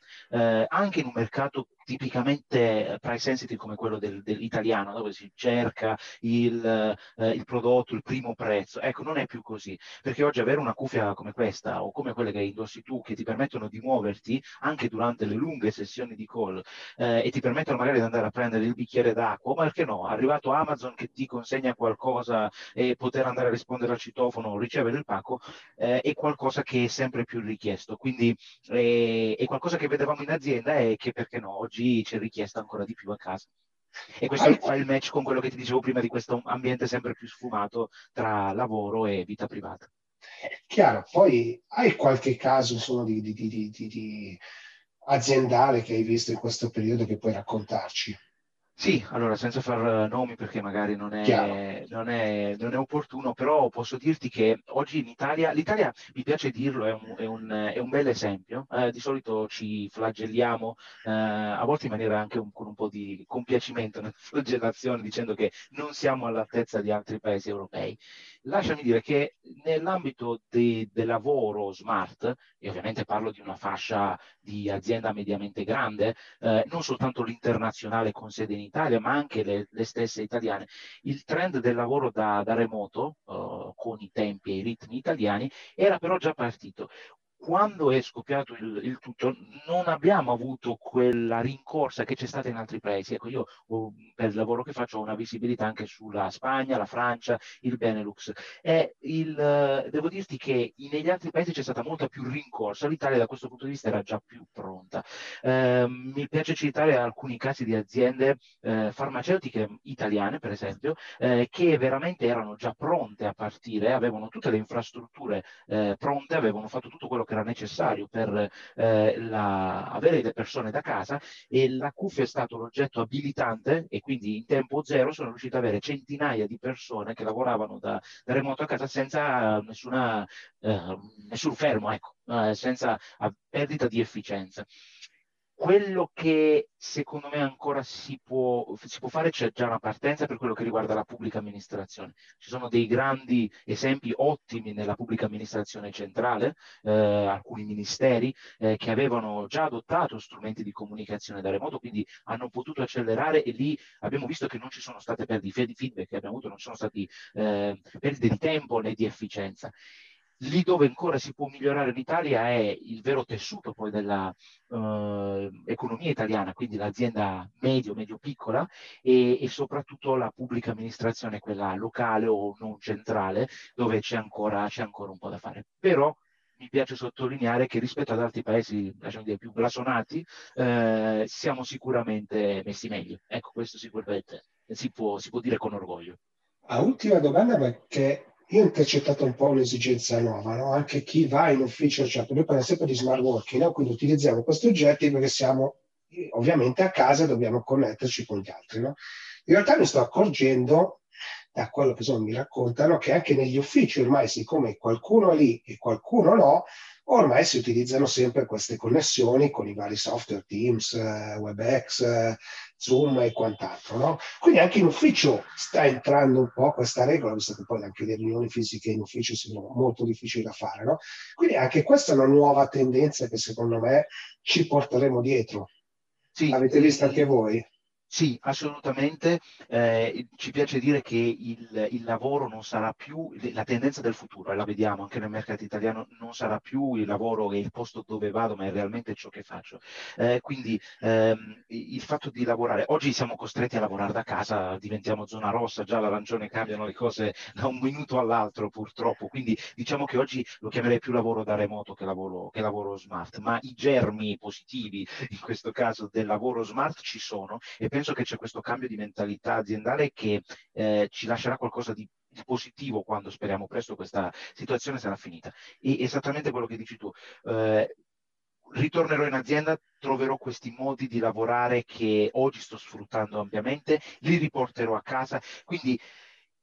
[0.61, 5.97] eh, anche in un mercato tipicamente price sensitive come quello del, dell'italiano, dove si cerca
[6.21, 6.65] il,
[7.15, 8.81] eh, il, prodotto, il primo prezzo.
[8.81, 12.33] Ecco, non è più così, perché oggi avere una cuffia come questa o come quelle
[12.33, 16.61] che indossi tu, che ti permettono di muoverti anche durante le lunghe sessioni di call
[16.97, 20.05] eh, e ti permettono magari di andare a prendere il bicchiere d'acqua, o perché no,
[20.05, 24.97] arrivato Amazon che ti consegna qualcosa e poter andare a rispondere al citofono o ricevere
[24.97, 25.39] il pacco,
[25.77, 27.95] eh, è qualcosa che è sempre più richiesto.
[27.95, 28.35] Quindi
[28.71, 32.59] eh, è qualcosa che vedevamo in azienda e che perché no, oggi oggi c'è richiesta
[32.59, 33.47] ancora di più a casa.
[34.19, 37.13] E questo fa il match con quello che ti dicevo prima di questo ambiente sempre
[37.13, 39.89] più sfumato tra lavoro e vita privata.
[40.65, 44.37] Chiaro, poi hai qualche caso insomma, di, di, di, di
[45.05, 48.15] aziendale che hai visto in questo periodo che puoi raccontarci?
[48.79, 53.33] Sì, allora senza far eh, nomi perché magari non è, non, è, non è, opportuno,
[53.33, 57.71] però posso dirti che oggi in Italia, l'Italia mi piace dirlo, è un, è un,
[57.73, 62.37] è un bel esempio, eh, di solito ci flagelliamo, eh, a volte in maniera anche
[62.37, 67.19] un, con un po' di compiacimento nella flagellazione dicendo che non siamo all'altezza di altri
[67.19, 67.97] paesi europei.
[68.47, 75.11] Lasciami dire che nell'ambito del lavoro smart, e ovviamente parlo di una fascia di azienda
[75.11, 80.21] mediamente grande, eh, non soltanto l'internazionale con sede in Italia, ma anche le, le stesse
[80.21, 80.67] italiane,
[81.01, 85.51] il trend del lavoro da, da remoto, uh, con i tempi e i ritmi italiani,
[85.75, 86.89] era però già partito
[87.37, 89.35] quando è scoppiato il, il, tutto
[89.67, 93.13] non abbiamo avuto quella rincorsa che c'è stata in altri paesi.
[93.13, 96.85] Ecco, io ho, per il lavoro che faccio ho una visibilità anche sulla Spagna, la
[96.85, 98.31] Francia, il Benelux.
[98.99, 103.47] Il, devo dirti che negli altri paesi c'è stata molta più rincorsa, l'Italia da questo
[103.47, 105.03] punto di vista era già più pronta.
[105.41, 111.77] Eh, mi piace citare alcuni casi di aziende eh, farmaceutiche italiane, per esempio, eh, che
[111.77, 117.07] veramente erano già pronte a partire, avevano tutte le infrastrutture eh, pronte, avevano fatto tutto
[117.07, 122.21] quello che era necessario per eh, la, avere le persone da casa e la CUF
[122.21, 126.57] è stato l'oggetto abilitante e quindi in tempo zero sono riuscito ad avere centinaia di
[126.57, 130.25] persone che lavoravano da, da remoto a casa senza nessuna,
[130.61, 130.97] eh,
[131.29, 132.97] nessun fermo, ecco, eh, senza
[133.49, 134.65] perdita di efficienza
[135.57, 140.37] quello che secondo me ancora si può, si può, fare, c'è già una partenza per
[140.37, 142.13] quello che riguarda la pubblica amministrazione.
[142.37, 148.91] Ci sono dei grandi esempi ottimi nella pubblica amministrazione centrale, eh, alcuni ministeri eh, che
[148.91, 154.27] avevano già adottato strumenti di comunicazione da remoto, quindi hanno potuto accelerare e lì abbiamo
[154.27, 156.75] visto che non ci sono state perdite di feedback che abbiamo avuto, non ci sono
[156.75, 159.71] stati eh, perdite di tempo né di efficienza.
[160.41, 164.35] Lì dove ancora si può migliorare l'Italia è il vero tessuto poi dell'economia
[166.07, 168.67] uh, italiana, quindi l'azienda medio, medio-piccola
[169.01, 174.83] e, e, soprattutto la pubblica amministrazione, quella locale o non centrale, dove c'è ancora, c'è
[174.83, 175.65] ancora un po' da fare.
[175.79, 176.15] Però
[176.57, 180.23] mi piace sottolineare che rispetto ad altri paesi diciamo dire, più blasonati
[180.55, 183.21] eh, siamo sicuramente messi meglio.
[183.25, 186.17] Ecco, questo sicuramente si può, si può dire con orgoglio.
[186.67, 190.71] A ultima domanda, perché io ho intercettato un po' un'esigenza nuova, no?
[190.71, 193.71] anche chi va in ufficio, certo, noi parliamo sempre di smart working, no?
[193.71, 195.75] quindi utilizziamo questi oggetti perché siamo
[196.31, 198.79] ovviamente a casa e dobbiamo connetterci con gli altri.
[198.79, 198.93] No?
[199.45, 201.01] In realtà mi sto accorgendo,
[201.51, 205.59] da quello che insomma, mi raccontano, che anche negli uffici ormai, siccome qualcuno è lì
[205.65, 206.63] e qualcuno no,
[207.05, 212.37] ormai si utilizzano sempre queste connessioni con i vari software, Teams, eh, WebEx, eh,
[212.77, 213.97] Zoom e quant'altro.
[213.97, 214.17] No?
[214.39, 218.15] Quindi anche in ufficio sta entrando un po' questa regola, visto che poi anche le
[218.15, 220.83] riunioni fisiche in ufficio sono molto difficili da fare.
[220.83, 220.97] No?
[221.33, 224.07] Quindi anche questa è una nuova tendenza che secondo me
[224.41, 225.69] ci porteremo dietro.
[226.31, 227.63] Sì, L'avete vista anche voi?
[228.09, 229.39] Sì, assolutamente.
[229.67, 234.51] Eh, ci piace dire che il, il, lavoro non sarà più la tendenza del futuro,
[234.51, 238.03] e la vediamo anche nel mercato italiano, non sarà più il lavoro e il posto
[238.07, 239.79] dove vado, ma è realmente ciò che faccio.
[240.15, 245.25] Eh, quindi ehm, il fatto di lavorare, oggi siamo costretti a lavorare da casa, diventiamo
[245.27, 250.17] zona rossa, già l'arancione cambiano le cose da un minuto all'altro purtroppo, quindi diciamo che
[250.17, 254.37] oggi lo chiamerei più lavoro da remoto che lavoro, che lavoro smart, ma i germi
[254.37, 258.87] positivi in questo caso del lavoro smart ci sono e penso che c'è questo cambio
[258.87, 262.07] di mentalità aziendale che eh, ci lascerà qualcosa di
[262.45, 265.51] positivo quando speriamo presto questa situazione sarà finita.
[265.79, 267.11] E esattamente quello che dici tu.
[267.45, 267.95] Eh,
[268.73, 274.93] ritornerò in azienda, troverò questi modi di lavorare che oggi sto sfruttando ampiamente, li riporterò
[274.95, 275.41] a casa.
[275.63, 275.99] Quindi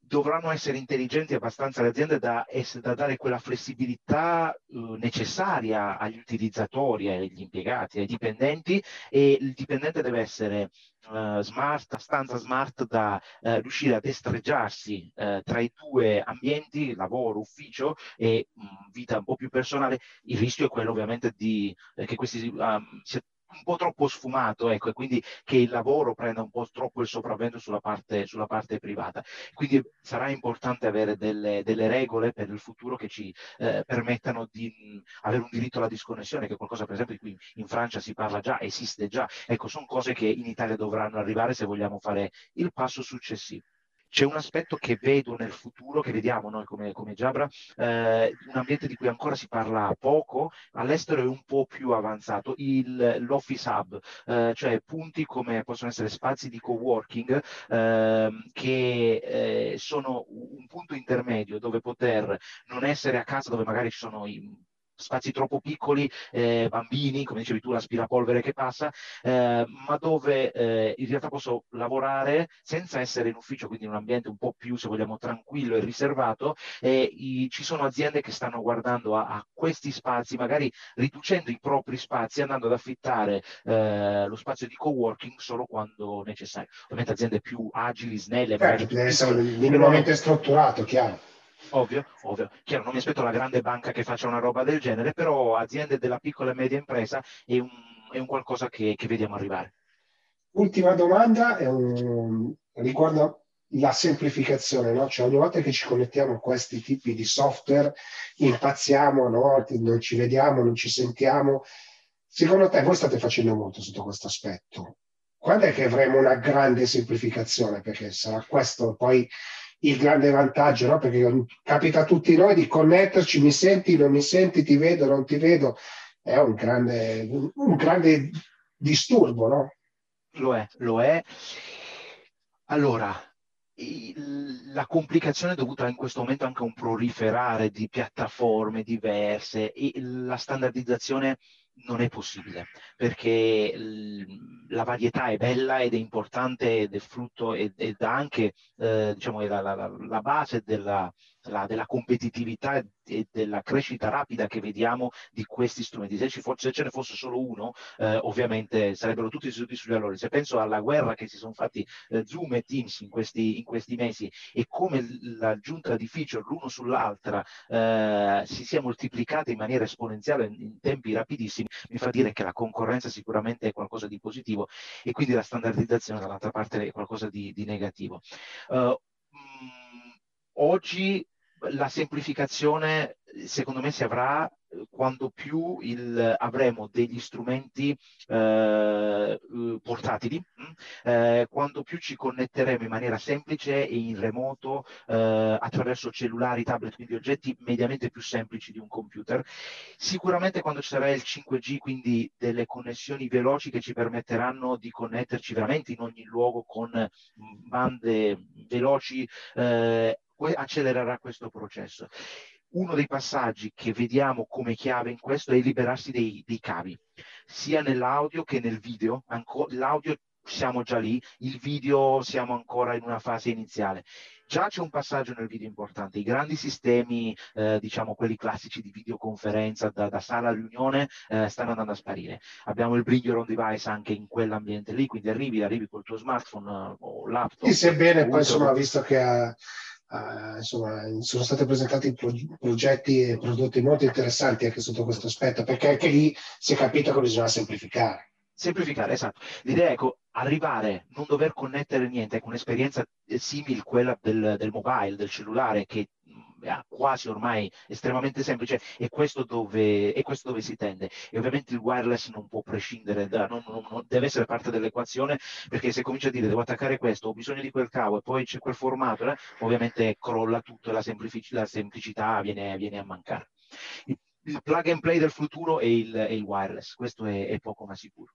[0.07, 2.45] dovranno essere intelligenti abbastanza le aziende da,
[2.81, 4.59] da dare quella flessibilità eh,
[4.99, 10.69] necessaria agli utilizzatori, agli impiegati, ai dipendenti e il dipendente deve essere
[11.09, 17.39] uh, smart, stanza smart da uh, riuscire a destreggiarsi uh, tra i due ambienti, lavoro,
[17.39, 19.99] ufficio e mh, mm, vita un po' più personale.
[20.23, 23.01] Il rischio è quello ovviamente di, che questi um,
[23.55, 27.07] un po' troppo sfumato, ecco, e quindi che il lavoro prenda un po' troppo il
[27.07, 29.23] sopravvento sulla parte, sulla parte privata.
[29.53, 35.01] Quindi sarà importante avere delle, delle regole per il futuro che ci eh, permettano di
[35.21, 38.13] avere un diritto alla disconnessione, che è qualcosa per esempio di cui in Francia si
[38.13, 39.27] parla già, esiste già.
[39.47, 43.63] Ecco, sono cose che in Italia dovranno arrivare se vogliamo fare il passo successivo.
[44.15, 48.55] C'è un aspetto che vedo nel futuro, che vediamo noi come, come Giabra, eh, un
[48.55, 53.69] ambiente di cui ancora si parla poco, all'estero è un po' più avanzato, il, l'Office
[53.69, 60.95] Hub, eh, cioè punti come possono essere spazi di co-working eh, che sono un punto
[60.95, 64.39] intermedio dove poter non essere a casa dove magari ci sono i
[64.95, 70.95] spazi troppo piccoli, eh, bambini, come dicevi tu, l'aspirapolvere che passa, eh, ma dove eh,
[70.97, 74.75] in realtà posso lavorare senza essere in ufficio, quindi in un ambiente un po' più,
[74.75, 76.55] se vogliamo, tranquillo e riservato.
[76.79, 81.59] E i, ci sono aziende che stanno guardando a, a, questi spazi, magari riducendo i
[81.59, 86.69] propri spazi, andando ad affittare eh, lo spazio di co-working solo quando necessario.
[86.85, 88.57] Ovviamente aziende più agili, snelle.
[88.57, 91.33] Certo, deve essere minimamente strutturato, chiaro.
[91.71, 92.49] Ovvio, ovvio.
[92.63, 95.97] Chiaro, non mi aspetto la grande banca che faccia una roba del genere, però aziende
[95.97, 97.69] della piccola e media impresa è un,
[98.11, 99.73] è un qualcosa che, che, vediamo arrivare.
[100.51, 103.37] Ultima domanda, un, riguarda
[103.69, 105.09] la semplificazione, no?
[105.09, 107.93] Cioè ogni volta che ci connettiamo a questi tipi di software
[108.35, 109.65] impazziamo, no?
[109.67, 111.63] Non ci vediamo, non ci sentiamo.
[112.27, 114.97] Secondo te voi state facendo molto sotto questo aspetto?
[115.37, 117.81] Quando è che avremo una grande semplificazione?
[117.81, 119.27] Perché sarà questo poi
[119.79, 120.97] il grande vantaggio, no?
[120.97, 125.25] Perché capita a tutti noi di connetterci, mi senti, non mi senti, ti vedo, non
[125.25, 125.77] ti vedo.
[126.21, 128.31] È un grande, un grande
[128.75, 129.73] disturbo, no?
[130.37, 131.21] Lo è, lo è.
[132.65, 133.13] Allora,
[134.73, 139.91] la complicazione è dovuta in questo momento anche a un proliferare di piattaforme diverse e
[139.95, 141.37] la standardizzazione
[141.87, 143.73] non è possibile perché
[144.69, 149.41] la varietà è bella ed è importante ed è frutto ed, ed anche eh, diciamo,
[149.41, 151.11] è la, la, la base della,
[151.45, 156.17] la, della competitività e della crescita rapida che vediamo di questi strumenti.
[156.17, 160.17] Se, fosse, se ce ne fosse solo uno, eh, ovviamente sarebbero tutti seduti sugli allori.
[160.17, 163.63] Se penso alla guerra che si sono fatti eh, Zoom e Teams in questi, in
[163.63, 165.05] questi, mesi e come
[165.37, 171.13] l'aggiunta di feature l'uno sull'altra eh, si sia moltiplicata in maniera esponenziale in, in tempi
[171.13, 174.67] rapidissimi, mi fa dire che la concorrenza sicuramente è qualcosa di positivo
[175.03, 178.21] e quindi la standardizzazione dall'altra parte è qualcosa di, di negativo.
[178.67, 178.97] Uh,
[180.53, 181.25] oggi
[181.69, 187.97] la semplificazione secondo me si avrà eh, quando più il, avremo degli strumenti
[188.27, 189.39] eh,
[189.81, 190.71] portatili, mm,
[191.03, 196.95] eh, quando più ci connetteremo in maniera semplice e in remoto eh, attraverso cellulari, tablet,
[196.95, 199.43] quindi oggetti mediamente più semplici di un computer.
[199.97, 205.53] Sicuramente quando ci sarà il 5G, quindi delle connessioni veloci che ci permetteranno di connetterci
[205.53, 210.19] veramente in ogni luogo con mm, bande veloci eh,
[210.53, 212.07] accelererà questo processo.
[212.75, 216.97] Uno dei passaggi che vediamo come chiave in questo è liberarsi dei, dei cavi,
[217.45, 219.23] sia nell'audio che nel video.
[219.27, 224.03] Anco, l'audio siamo già lì, il video siamo ancora in una fase iniziale.
[224.47, 228.91] Già c'è un passaggio nel video importante, i grandi sistemi, eh, diciamo quelli classici di
[228.91, 232.41] videoconferenza da, da sala a riunione, eh, stanno andando a sparire.
[232.65, 236.17] Abbiamo il bring your own device anche in quell'ambiente lì, quindi arrivi, arrivi col tuo
[236.17, 237.67] smartphone uh, o laptop.
[237.67, 239.55] Sì, sebbene poi insomma, visto che ha
[240.57, 245.89] Insomma, sono stati presentati pro- progetti e prodotti molto interessanti anche sotto questo aspetto, perché
[245.89, 248.31] anche lì si è capito che bisogna semplificare.
[248.53, 249.41] Semplificare, esatto.
[249.63, 253.05] L'idea è ecco, arrivare, non dover connettere niente, ecco, un'esperienza
[253.37, 256.09] simile a quella del, del mobile, del cellulare, che
[256.87, 261.09] quasi ormai estremamente semplice e questo dove, è questo dove si tende.
[261.29, 265.37] E ovviamente il wireless non può prescindere, da, non, non, non, deve essere parte dell'equazione
[265.69, 268.45] perché se comincia a dire devo attaccare questo, ho bisogno di quel cavo e poi
[268.45, 273.03] c'è quel formato, eh, ovviamente crolla tutto e la, semplici, la semplicità viene, viene, a
[273.05, 273.51] mancare.
[274.05, 277.59] Il, il, plug and play del futuro è il, è il wireless, questo è, è
[277.59, 278.33] poco ma sicuro.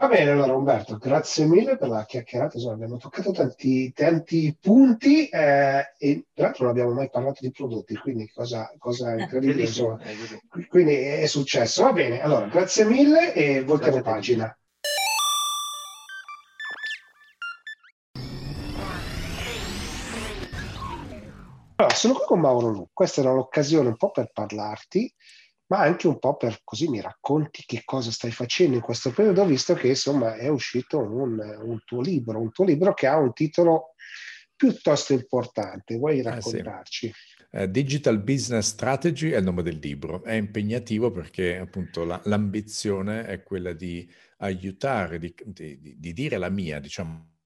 [0.00, 2.54] Va bene, allora Umberto, grazie mille per la chiacchierata.
[2.54, 7.50] Insomma, abbiamo toccato tanti, tanti punti eh, e tra l'altro non abbiamo mai parlato di
[7.50, 9.62] prodotti, quindi cosa, cosa eh, incredibile.
[9.62, 9.98] Insomma.
[10.68, 11.82] Quindi è successo.
[11.82, 14.56] Va bene, allora grazie mille e voltiamo pagina.
[21.74, 22.88] Allora, sono qui con Mauro Lu.
[22.92, 25.12] Questa era l'occasione un po' per parlarti
[25.68, 29.44] ma anche un po' per così mi racconti che cosa stai facendo in questo periodo,
[29.44, 33.32] visto che insomma è uscito un, un tuo libro, un tuo libro che ha un
[33.32, 33.94] titolo
[34.56, 35.96] piuttosto importante.
[35.96, 37.06] Vuoi raccontarci?
[37.06, 37.36] Eh sì.
[37.50, 43.24] Uh, Digital Business Strategy è il nome del libro, è impegnativo perché appunto la, l'ambizione
[43.24, 47.37] è quella di aiutare, di, di, di dire la mia, diciamo,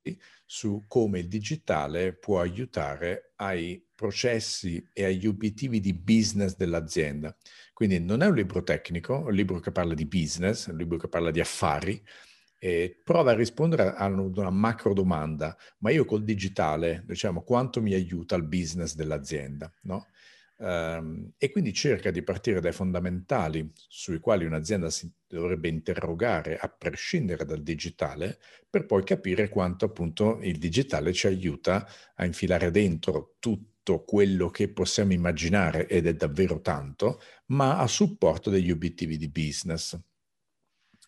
[0.44, 7.36] su come il digitale può aiutare ai processi e agli obiettivi di business dell'azienda.
[7.72, 10.78] Quindi non è un libro tecnico, è un libro che parla di business, è un
[10.78, 12.02] libro che parla di affari,
[12.58, 17.92] e prova a rispondere a una macro domanda, ma io col digitale, diciamo, quanto mi
[17.92, 20.06] aiuta il business dell'azienda, no?
[20.62, 26.68] Um, e quindi cerca di partire dai fondamentali sui quali un'azienda si dovrebbe interrogare a
[26.68, 28.38] prescindere dal digitale,
[28.70, 34.68] per poi capire quanto appunto il digitale ci aiuta a infilare dentro tutto quello che
[34.68, 39.98] possiamo immaginare, ed è davvero tanto, ma a supporto degli obiettivi di business.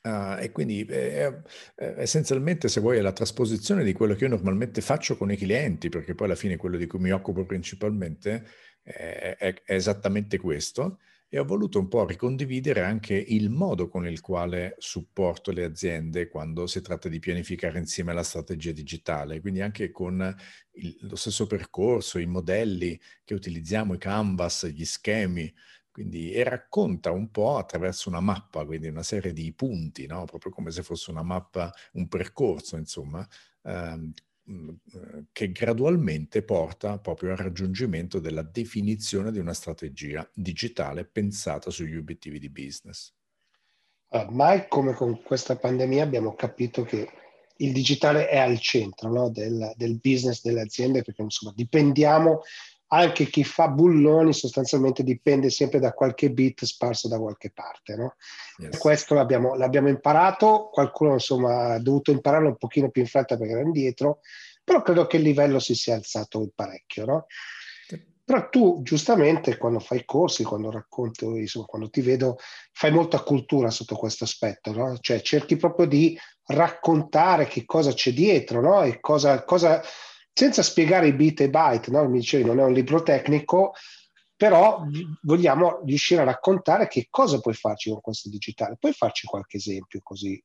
[0.02, 1.42] Uh, e quindi eh,
[1.76, 5.36] eh, essenzialmente, se vuoi, è la trasposizione di quello che io normalmente faccio con i
[5.36, 8.44] clienti, perché poi alla fine quello di cui mi occupo principalmente
[8.84, 11.00] è, è, esattamente questo.
[11.28, 16.28] E ho voluto un po' ricondividere anche il modo con il quale supporto le aziende
[16.28, 20.32] quando si tratta di pianificare insieme la strategia digitale, quindi anche con
[20.74, 25.52] il, lo stesso percorso, i modelli che utilizziamo, i canvas, gli schemi,
[25.90, 30.24] quindi, e racconta un po' attraverso una mappa, quindi una serie di punti, no?
[30.24, 33.26] proprio come se fosse una mappa, un percorso, insomma,
[33.62, 34.12] ehm,
[35.32, 42.38] che gradualmente porta proprio al raggiungimento della definizione di una strategia digitale pensata sugli obiettivi
[42.38, 43.12] di business.
[44.30, 47.08] mai come con questa pandemia abbiamo capito che
[47.58, 49.30] il digitale è al centro no?
[49.30, 52.42] del, del, business delle aziende perché insomma dipendiamo
[52.94, 57.96] anche chi fa bulloni sostanzialmente dipende sempre da qualche bit sparso da qualche parte.
[57.96, 58.14] No?
[58.58, 58.78] Yes.
[58.78, 63.52] Questo l'abbiamo, l'abbiamo, imparato, qualcuno insomma ha dovuto impararlo un pochino più in fretta perché
[63.52, 64.20] era indietro,
[64.62, 67.04] però credo che il livello si sia alzato parecchio.
[67.04, 67.26] No?
[68.24, 72.38] Però tu giustamente quando fai corsi, quando racconti, insomma, quando ti vedo,
[72.72, 74.96] fai molta cultura sotto questo aspetto, no?
[74.98, 78.82] Cioè cerchi proprio di raccontare che cosa c'è dietro, no?
[78.82, 79.82] E cosa, cosa
[80.34, 82.08] senza spiegare i bit e byte, no?
[82.08, 83.72] mi dicevi non è un libro tecnico,
[84.36, 84.84] però
[85.22, 88.76] vogliamo riuscire a raccontare che cosa puoi farci con questo digitale.
[88.78, 90.42] Puoi farci qualche esempio così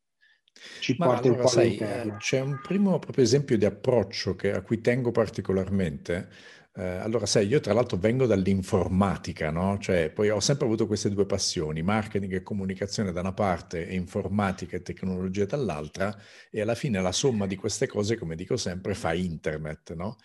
[0.79, 4.35] ci Ma porta allora, un po' sai, eh, C'è un primo proprio esempio di approccio
[4.35, 6.29] che, a cui tengo particolarmente,
[6.79, 9.77] eh, allora, sai, io tra l'altro vengo dall'informatica, no?
[9.79, 13.95] Cioè, poi ho sempre avuto queste due passioni, marketing e comunicazione da una parte e
[13.95, 16.15] informatica e tecnologia dall'altra,
[16.49, 20.15] e alla fine la somma di queste cose, come dico sempre, fa internet, no?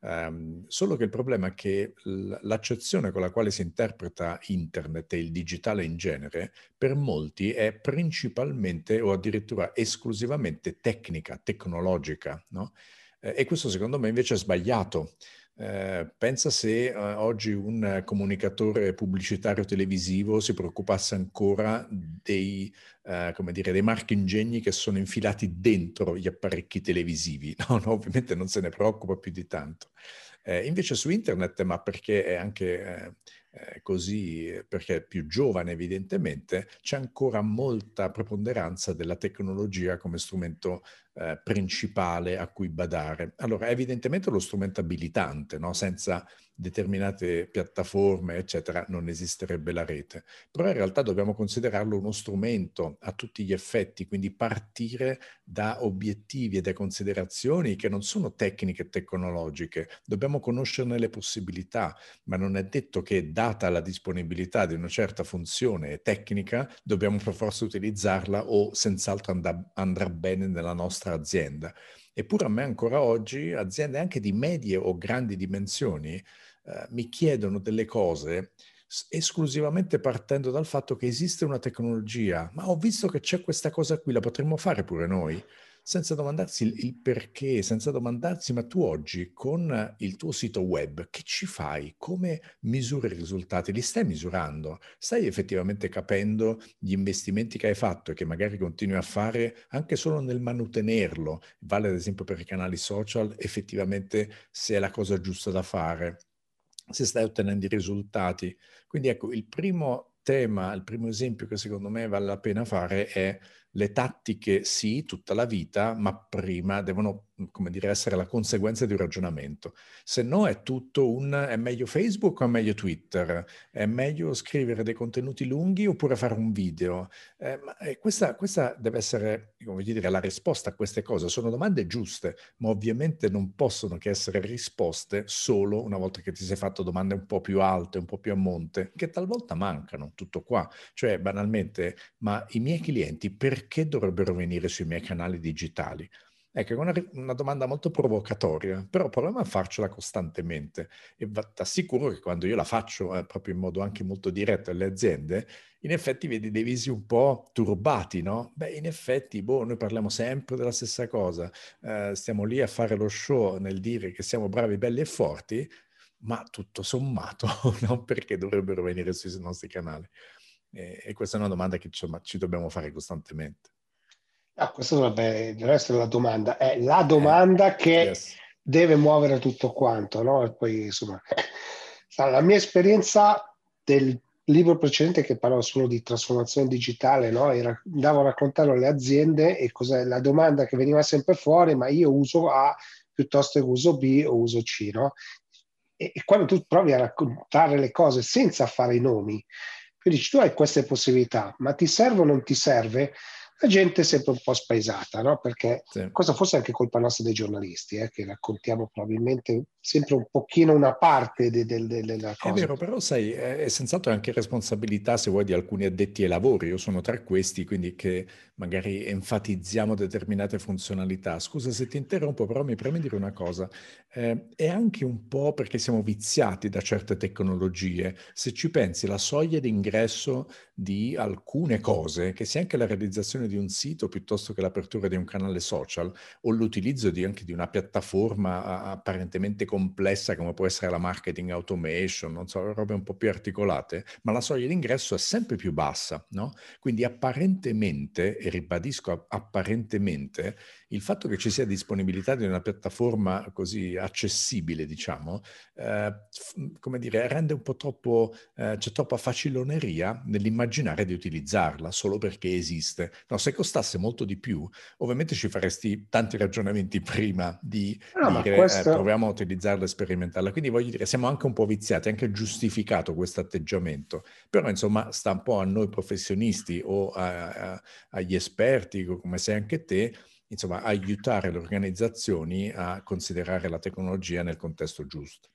[0.00, 1.94] Um, solo che il problema è che
[2.42, 7.72] l'accezione con la quale si interpreta internet e il digitale in genere, per molti è
[7.72, 12.72] principalmente o addirittura esclusivamente tecnica, tecnologica, no?
[13.20, 15.14] Eh, e questo secondo me invece è sbagliato.
[15.56, 22.72] Eh, pensa se eh, oggi un comunicatore pubblicitario televisivo si preoccupasse ancora dei,
[23.04, 27.54] eh, dire, dei marchingegni che sono infilati dentro gli apparecchi televisivi.
[27.68, 29.90] No, no, ovviamente non se ne preoccupa più di tanto.
[30.42, 33.16] Eh, invece su internet, ma perché è anche
[33.54, 40.82] eh, così, perché è più giovane evidentemente, c'è ancora molta preponderanza della tecnologia come strumento
[41.14, 43.34] eh, principale a cui badare.
[43.36, 45.72] Allora, è evidentemente lo strumento abilitante, no?
[45.72, 50.24] senza determinate piattaforme, eccetera, non esisterebbe la rete.
[50.50, 56.56] Però in realtà dobbiamo considerarlo uno strumento a tutti gli effetti, quindi partire da obiettivi
[56.56, 59.88] e da considerazioni che non sono tecniche tecnologiche.
[60.04, 65.24] Dobbiamo conoscerne le possibilità, ma non è detto che data la disponibilità di una certa
[65.24, 71.74] funzione tecnica, dobbiamo per forza utilizzarla o senz'altro andrà, andrà bene nella nostra azienda.
[72.16, 76.22] Eppure a me ancora oggi aziende anche di medie o grandi dimensioni
[76.64, 78.52] eh, mi chiedono delle cose
[79.08, 83.98] esclusivamente partendo dal fatto che esiste una tecnologia, ma ho visto che c'è questa cosa
[83.98, 85.42] qui, la potremmo fare pure noi
[85.86, 91.08] senza domandarsi il, il, perché, senza domandarsi ma tu oggi con il tuo sito web
[91.10, 91.94] che ci fai?
[91.98, 93.70] Come misuri i risultati?
[93.70, 94.78] Li stai misurando?
[94.98, 99.96] Stai effettivamente capendo gli investimenti che hai fatto e che magari continui a fare anche
[99.96, 101.42] solo nel manutenerlo?
[101.60, 106.16] Vale ad esempio per i canali social, effettivamente se è la cosa giusta da fare,
[106.90, 108.56] se stai ottenendo i risultati.
[108.86, 113.06] Quindi ecco, il primo tema, il primo esempio che secondo me vale la pena fare
[113.06, 113.38] è
[113.74, 118.92] le tattiche sì, tutta la vita, ma prima devono, come dire, essere la conseguenza di
[118.92, 119.74] un ragionamento.
[120.04, 123.44] Se no è tutto un è meglio Facebook o è meglio Twitter?
[123.70, 127.08] È meglio scrivere dei contenuti lunghi oppure fare un video?
[127.36, 131.28] Eh, ma, eh, questa, questa, deve essere, come dire, la risposta a queste cose.
[131.28, 136.44] Sono domande giuste, ma ovviamente non possono che essere risposte solo una volta che ti
[136.44, 140.12] sei fatto domande un po' più alte, un po' più a monte, che talvolta mancano,
[140.14, 140.68] tutto qua.
[140.92, 146.08] Cioè, banalmente, ma i miei clienti perché perché dovrebbero venire sui miei canali digitali?
[146.56, 152.10] Ecco, è una, una, domanda molto provocatoria, però proviamo a farcela costantemente e ti assicuro
[152.10, 155.48] che quando io la faccio eh, proprio in modo anche molto diretto alle aziende,
[155.80, 158.52] in effetti vedi dei visi un po' turbati, no?
[158.54, 161.50] Beh, in effetti, boh, noi parliamo sempre della stessa cosa,
[161.82, 165.68] eh, stiamo lì a fare lo show nel dire che siamo bravi, belli e forti,
[166.18, 167.48] ma tutto sommato,
[167.82, 168.04] no?
[168.04, 170.08] Perché dovrebbero venire sui nostri canali?
[170.74, 173.70] E, e questa è una domanda che insomma, ci dobbiamo fare costantemente.
[174.56, 176.56] Ah, questa dovrebbe essere la domanda.
[176.56, 178.36] È la domanda eh, che yes.
[178.60, 180.44] deve muovere tutto quanto, no?
[180.44, 181.20] E poi, insomma,
[182.16, 183.52] la mia esperienza
[183.82, 187.50] del libro precedente che parlava solo di trasformazione digitale, no?
[187.50, 191.88] Era, andavo a raccontarlo alle aziende e cos'è la domanda che veniva sempre fuori, ma
[191.88, 192.74] io uso A
[193.12, 195.14] piuttosto che uso B o uso C, no?
[195.96, 199.44] E, e quando tu provi a raccontare le cose senza fare i nomi,
[200.04, 203.14] quindi tu hai queste possibilità, ma ti serve o non ti serve?
[203.60, 205.38] La gente è sempre un po' spaesata, no?
[205.38, 206.08] Perché sì.
[206.10, 210.72] cosa forse è anche colpa nostra dei giornalisti, eh, che raccontiamo probabilmente sempre un pochino
[210.72, 212.54] una parte de, de, de, della cosa.
[212.54, 216.28] È vero, però sai, è, è senz'altro anche responsabilità, se vuoi, di alcuni addetti ai
[216.28, 216.68] lavori.
[216.68, 218.26] Io sono tra questi, quindi che
[218.56, 221.38] magari enfatizziamo determinate funzionalità.
[221.38, 223.68] Scusa se ti interrompo, però mi preme dire una cosa.
[224.12, 228.16] Eh, è anche un po' perché siamo viziati da certe tecnologie.
[228.32, 233.56] Se ci pensi, la soglia d'ingresso di alcune cose, che sia anche la realizzazione di
[233.56, 237.68] un sito piuttosto che l'apertura di un canale social o l'utilizzo di, anche di una
[237.68, 243.28] piattaforma apparentemente complessa come può essere la marketing automation, non so, robe un po' più
[243.28, 246.52] articolate, ma la soglia d'ingresso è sempre più bassa, no?
[246.78, 250.56] Quindi apparentemente, e ribadisco apparentemente,
[250.94, 255.42] il fatto che ci sia disponibilità di una piattaforma così accessibile, diciamo,
[255.74, 256.12] eh,
[256.78, 262.54] come dire, rende un po' troppo, eh, c'è troppa faciloneria nell'immaginare di utilizzarla solo perché
[262.54, 263.12] esiste.
[263.28, 264.66] No, se costasse molto di più,
[264.98, 268.90] ovviamente ci faresti tanti ragionamenti prima di no, dire questo...
[268.90, 270.52] eh, proviamo a utilizzarla e sperimentarla.
[270.52, 274.24] Quindi voglio dire, siamo anche un po' viziati, anche giustificato questo atteggiamento.
[274.48, 279.56] Però insomma sta un po' a noi professionisti o a, a, agli esperti, come sei
[279.56, 280.14] anche te,
[280.54, 285.50] insomma, aiutare le organizzazioni a considerare la tecnologia nel contesto giusto.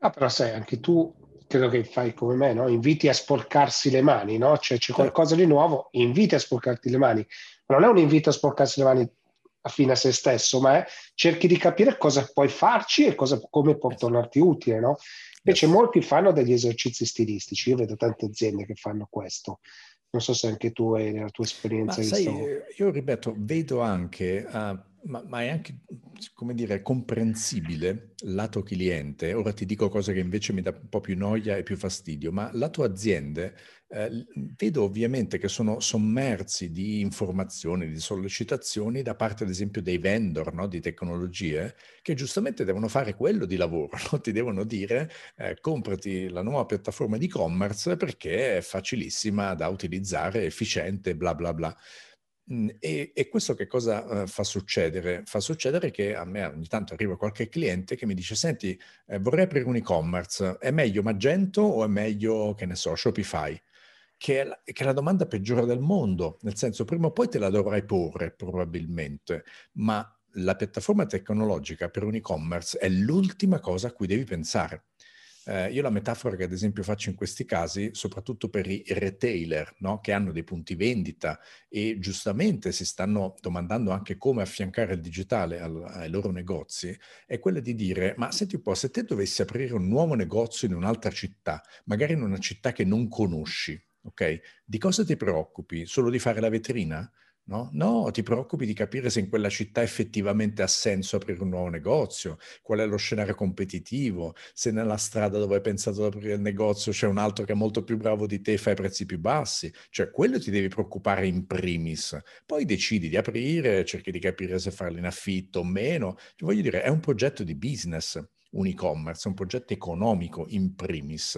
[0.00, 1.14] Ah, però sai, anche tu
[1.46, 2.68] credo che fai come me, no?
[2.68, 4.56] inviti a sporcarsi le mani, no?
[4.56, 5.02] Cioè c'è certo.
[5.02, 7.26] qualcosa di nuovo, inviti a sporcarti le mani.
[7.66, 9.12] Ma non è un invito a sporcarsi le mani
[9.62, 13.40] a fine a se stesso, ma è cerchi di capire cosa puoi farci e cosa,
[13.50, 14.96] come può tornarti utile, no?
[15.42, 15.74] Invece yes.
[15.74, 19.60] molti fanno degli esercizi stilistici, io vedo tante aziende che fanno questo.
[20.12, 22.00] Non so se anche tu hai nella tua esperienza.
[22.00, 22.24] Ma sai,
[22.76, 25.80] io ripeto, vedo anche uh, ma, ma, è anche,
[26.34, 29.32] come dire, comprensibile lato cliente.
[29.32, 32.32] Ora ti dico cose che invece mi dà un po' più noia e più fastidio,
[32.32, 33.54] ma lato aziende
[33.92, 34.24] eh,
[34.56, 40.52] vedo ovviamente che sono sommersi di informazioni, di sollecitazioni da parte, ad esempio, dei vendor
[40.54, 40.68] no?
[40.68, 44.20] di tecnologie che giustamente devono fare quello di lavoro, no?
[44.20, 50.44] ti devono dire eh, comprati la nuova piattaforma di e-commerce perché è facilissima da utilizzare,
[50.44, 51.76] efficiente, bla bla bla.
[52.52, 55.22] Mhmm, e, e, questo che cosa uh, fa succedere?
[55.24, 59.18] Fa succedere che a me ogni tanto arriva qualche cliente che mi dice: Senti, eh,
[59.20, 63.60] vorrei aprire un e-commerce, è meglio Magento o è meglio, che ne so, Shopify?
[64.16, 67.28] Che è, la, che è la domanda peggiore del mondo, nel senso, prima o poi
[67.28, 69.44] te la dovrai porre probabilmente,
[69.74, 74.84] ma la piattaforma tecnologica per un e-commerce è l'ultima cosa a cui devi pensare.
[75.44, 79.74] Eh, io la metafora che ad esempio faccio in questi casi, soprattutto per i retailer,
[79.78, 79.98] no?
[80.00, 85.58] che hanno dei punti vendita e giustamente si stanno domandando anche come affiancare il digitale
[85.58, 89.40] al, ai loro negozi, è quella di dire, ma senti un po', se te dovessi
[89.40, 94.40] aprire un nuovo negozio in un'altra città, magari in una città che non conosci, ok?
[94.64, 95.86] Di cosa ti preoccupi?
[95.86, 97.10] Solo di fare la vetrina?
[97.50, 97.68] No?
[97.72, 101.68] no, ti preoccupi di capire se in quella città effettivamente ha senso aprire un nuovo
[101.68, 106.40] negozio, qual è lo scenario competitivo, se nella strada dove hai pensato ad aprire il
[106.40, 109.04] negozio c'è un altro che è molto più bravo di te e fa i prezzi
[109.04, 112.16] più bassi, cioè quello ti devi preoccupare in primis.
[112.46, 116.14] Poi decidi di aprire, cerchi di capire se farlo in affitto o meno.
[116.36, 118.22] Ti voglio dire, è un progetto di business,
[118.52, 121.36] un e-commerce, un progetto economico in primis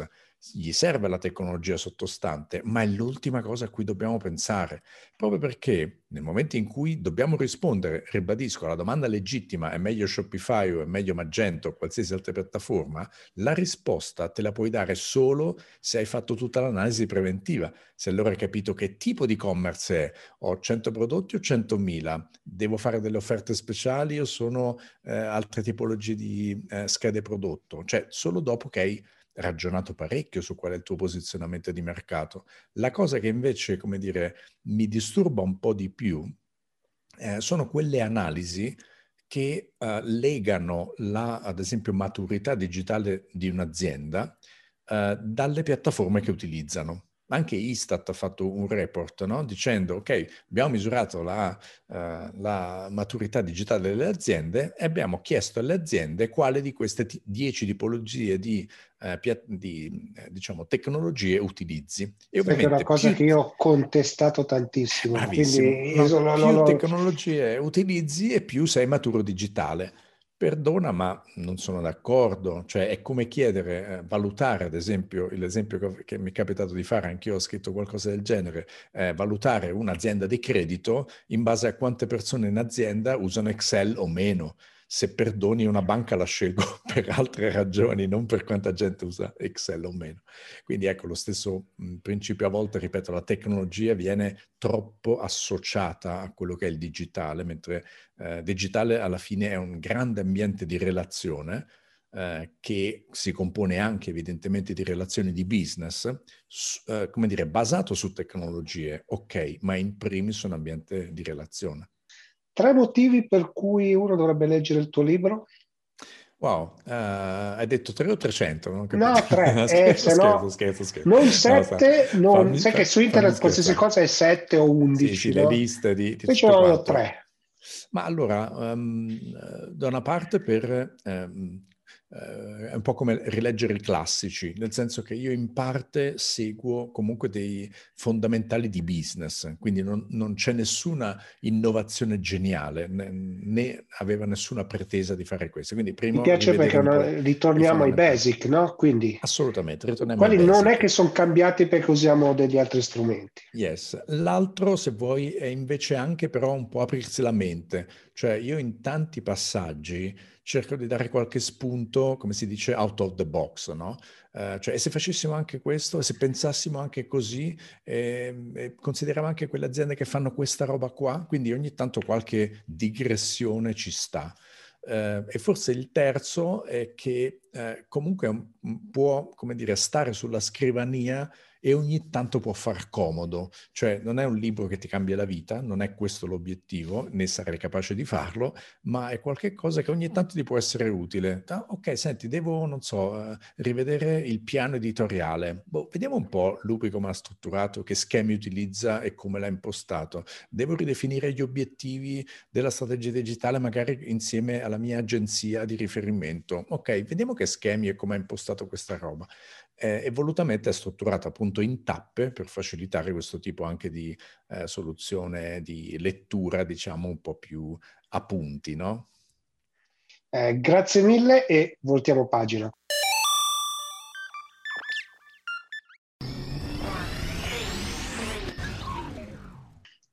[0.53, 4.83] gli serve la tecnologia sottostante, ma è l'ultima cosa a cui dobbiamo pensare,
[5.17, 10.71] proprio perché nel momento in cui dobbiamo rispondere, ribadisco, alla domanda legittima è meglio Shopify
[10.71, 15.59] o è meglio Magento o qualsiasi altra piattaforma, la risposta te la puoi dare solo
[15.81, 20.13] se hai fatto tutta l'analisi preventiva, se allora hai capito che tipo di e-commerce è,
[20.41, 26.17] ho 100 prodotti o 100.000, devo fare delle offerte speciali o sono eh, altre tipologie
[26.17, 29.05] di eh, schede prodotto, cioè solo dopo che hai
[29.35, 32.47] ragionato parecchio su qual è il tuo posizionamento di mercato.
[32.73, 36.31] La cosa che invece, come dire, mi disturba un po' di più
[37.19, 38.77] eh, sono quelle analisi
[39.27, 44.37] che uh, legano la, ad esempio, maturità digitale di un'azienda
[44.89, 49.43] uh, dalle piattaforme che utilizzano anche Istat ha fatto un report no?
[49.45, 51.95] dicendo ok, abbiamo misurato la, uh,
[52.41, 57.67] la, maturità digitale delle aziende e abbiamo chiesto alle aziende quale di queste t- 10
[57.67, 58.69] tipologie di,
[59.01, 62.15] uh, pia- di uh, diciamo, tecnologie utilizzi.
[62.29, 63.17] E ovviamente, è una cosa più...
[63.17, 65.19] che io ho contestato tantissimo.
[65.27, 69.93] Quindi, no, più tecnologie utilizzi e più sei maturo digitale.
[70.43, 72.65] Perdona, ma non sono d'accordo.
[72.67, 76.83] Cioè, è come chiedere, eh, valutare, ad esempio, l'esempio che, che, mi è capitato di
[76.83, 81.77] fare, anch'io ho scritto qualcosa del genere, eh, valutare un'azienda di credito in base a
[81.77, 84.57] quante persone in azienda usano Excel o meno.
[84.95, 89.87] Se perdoni una banca la scelgo per altre ragioni, non per quanta gente usa Excel
[89.87, 90.21] o meno.
[90.65, 91.69] Quindi ecco, lo stesso
[92.03, 97.43] principio a volte, ripeto, la tecnologia viene troppo associata a quello che è il digitale,
[97.43, 97.87] mentre
[98.19, 101.67] eh, digitale alla fine è un grande ambiente di relazione,
[102.11, 106.05] eh, che si compone anche evidentemente di relazioni di business,
[106.85, 111.89] eh, come dire, basato su tecnologie, ok, ma in primis un ambiente di relazione.
[112.53, 115.47] Tre motivi per cui uno dovrebbe leggere il tuo libro?
[116.43, 116.91] Wow, uh,
[117.57, 118.71] hai detto 3 o 300?
[118.71, 122.85] Non no, 3, eh, se no, scherzo, scherzo, non 7, no, non, fammi, sai che
[122.85, 125.07] su internet qualsiasi cosa è 7 o 11.
[125.07, 125.49] Sì, sì, no?
[125.49, 127.29] le liste di, di Invece ho 3.
[127.91, 129.17] Ma allora, um,
[129.71, 131.65] da una parte per um,
[132.13, 136.91] eh, è un po' come rileggere i classici, nel senso che io in parte seguo
[136.91, 144.27] comunque dei fondamentali di business, quindi non, non c'è nessuna innovazione geniale, né, né, aveva
[144.27, 145.75] nessuna pretesa di fare questo.
[145.75, 148.75] Quindi prima Mi piace perché una, ritorniamo ai basic, no?
[148.77, 150.63] Quindi, Assolutamente, ritorniamo quelli ai basic.
[150.63, 153.43] non è che sono cambiati perché usiamo degli altri strumenti.
[153.53, 154.03] Yes.
[154.09, 158.83] L'altro, se vuoi, è invece anche però un po' aprirsi la mente, cioè io in
[158.83, 163.97] tanti passaggi cerco di dare qualche spunto, come si dice, out of the box, no?
[164.33, 169.29] Uh, cioè, e se facessimo anche questo, e se pensassimo anche così, eh, e consideriamo
[169.29, 174.35] anche quelle aziende che fanno questa roba qua, quindi ogni tanto qualche digressione ci sta.
[174.81, 178.49] Uh, e forse il terzo è che uh, comunque
[178.91, 181.31] può, come dire, stare sulla scrivania
[181.65, 185.25] e ogni tanto può far comodo, cioè non è un libro che ti cambia la
[185.25, 190.11] vita, non è questo l'obiettivo, né sarei capace di farlo, ma è qualcosa che ogni
[190.11, 191.45] tanto ti può essere utile.
[191.47, 195.63] Ah, ok, senti, devo, non so, uh, rivedere il piano editoriale.
[195.67, 200.25] Boh, vediamo un po' Lupi come ha strutturato, che schemi utilizza e come l'ha impostato.
[200.51, 206.65] Devo ridefinire gli obiettivi della strategia digitale magari insieme alla mia agenzia di riferimento.
[206.71, 209.29] Ok, vediamo che schemi e come ha impostato questa roba
[209.83, 214.17] eh, e volutamente è strutturata appunto in tappe per facilitare questo tipo anche di
[214.51, 217.77] eh, soluzione di lettura, diciamo, un po' più
[218.11, 219.09] a punti, no?
[220.31, 222.71] Eh, grazie mille e voltiamo pagina.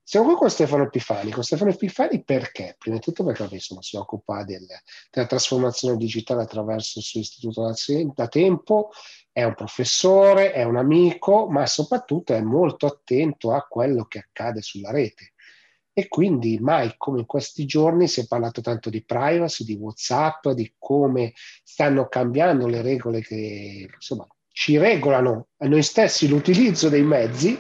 [0.10, 1.30] Siamo qui con Stefano Epifani.
[1.30, 2.76] Con Stefano Epifani perché?
[2.80, 4.66] Prima di tutto perché insomma, si occupa del,
[5.12, 7.76] della trasformazione digitale attraverso il suo istituto da,
[8.16, 8.89] da, tempo,
[9.32, 14.64] è un professore, è un amico, ma soprattutto è molto attento a quello che accade
[14.64, 15.34] sulla rete.
[15.93, 20.47] E quindi mai come in questi giorni si è parlato tanto di privacy, di WhatsApp,
[20.47, 21.34] di come
[21.64, 27.60] stanno cambiando le regole che insomma, ci regolano a noi stessi l'utilizzo dei mezzi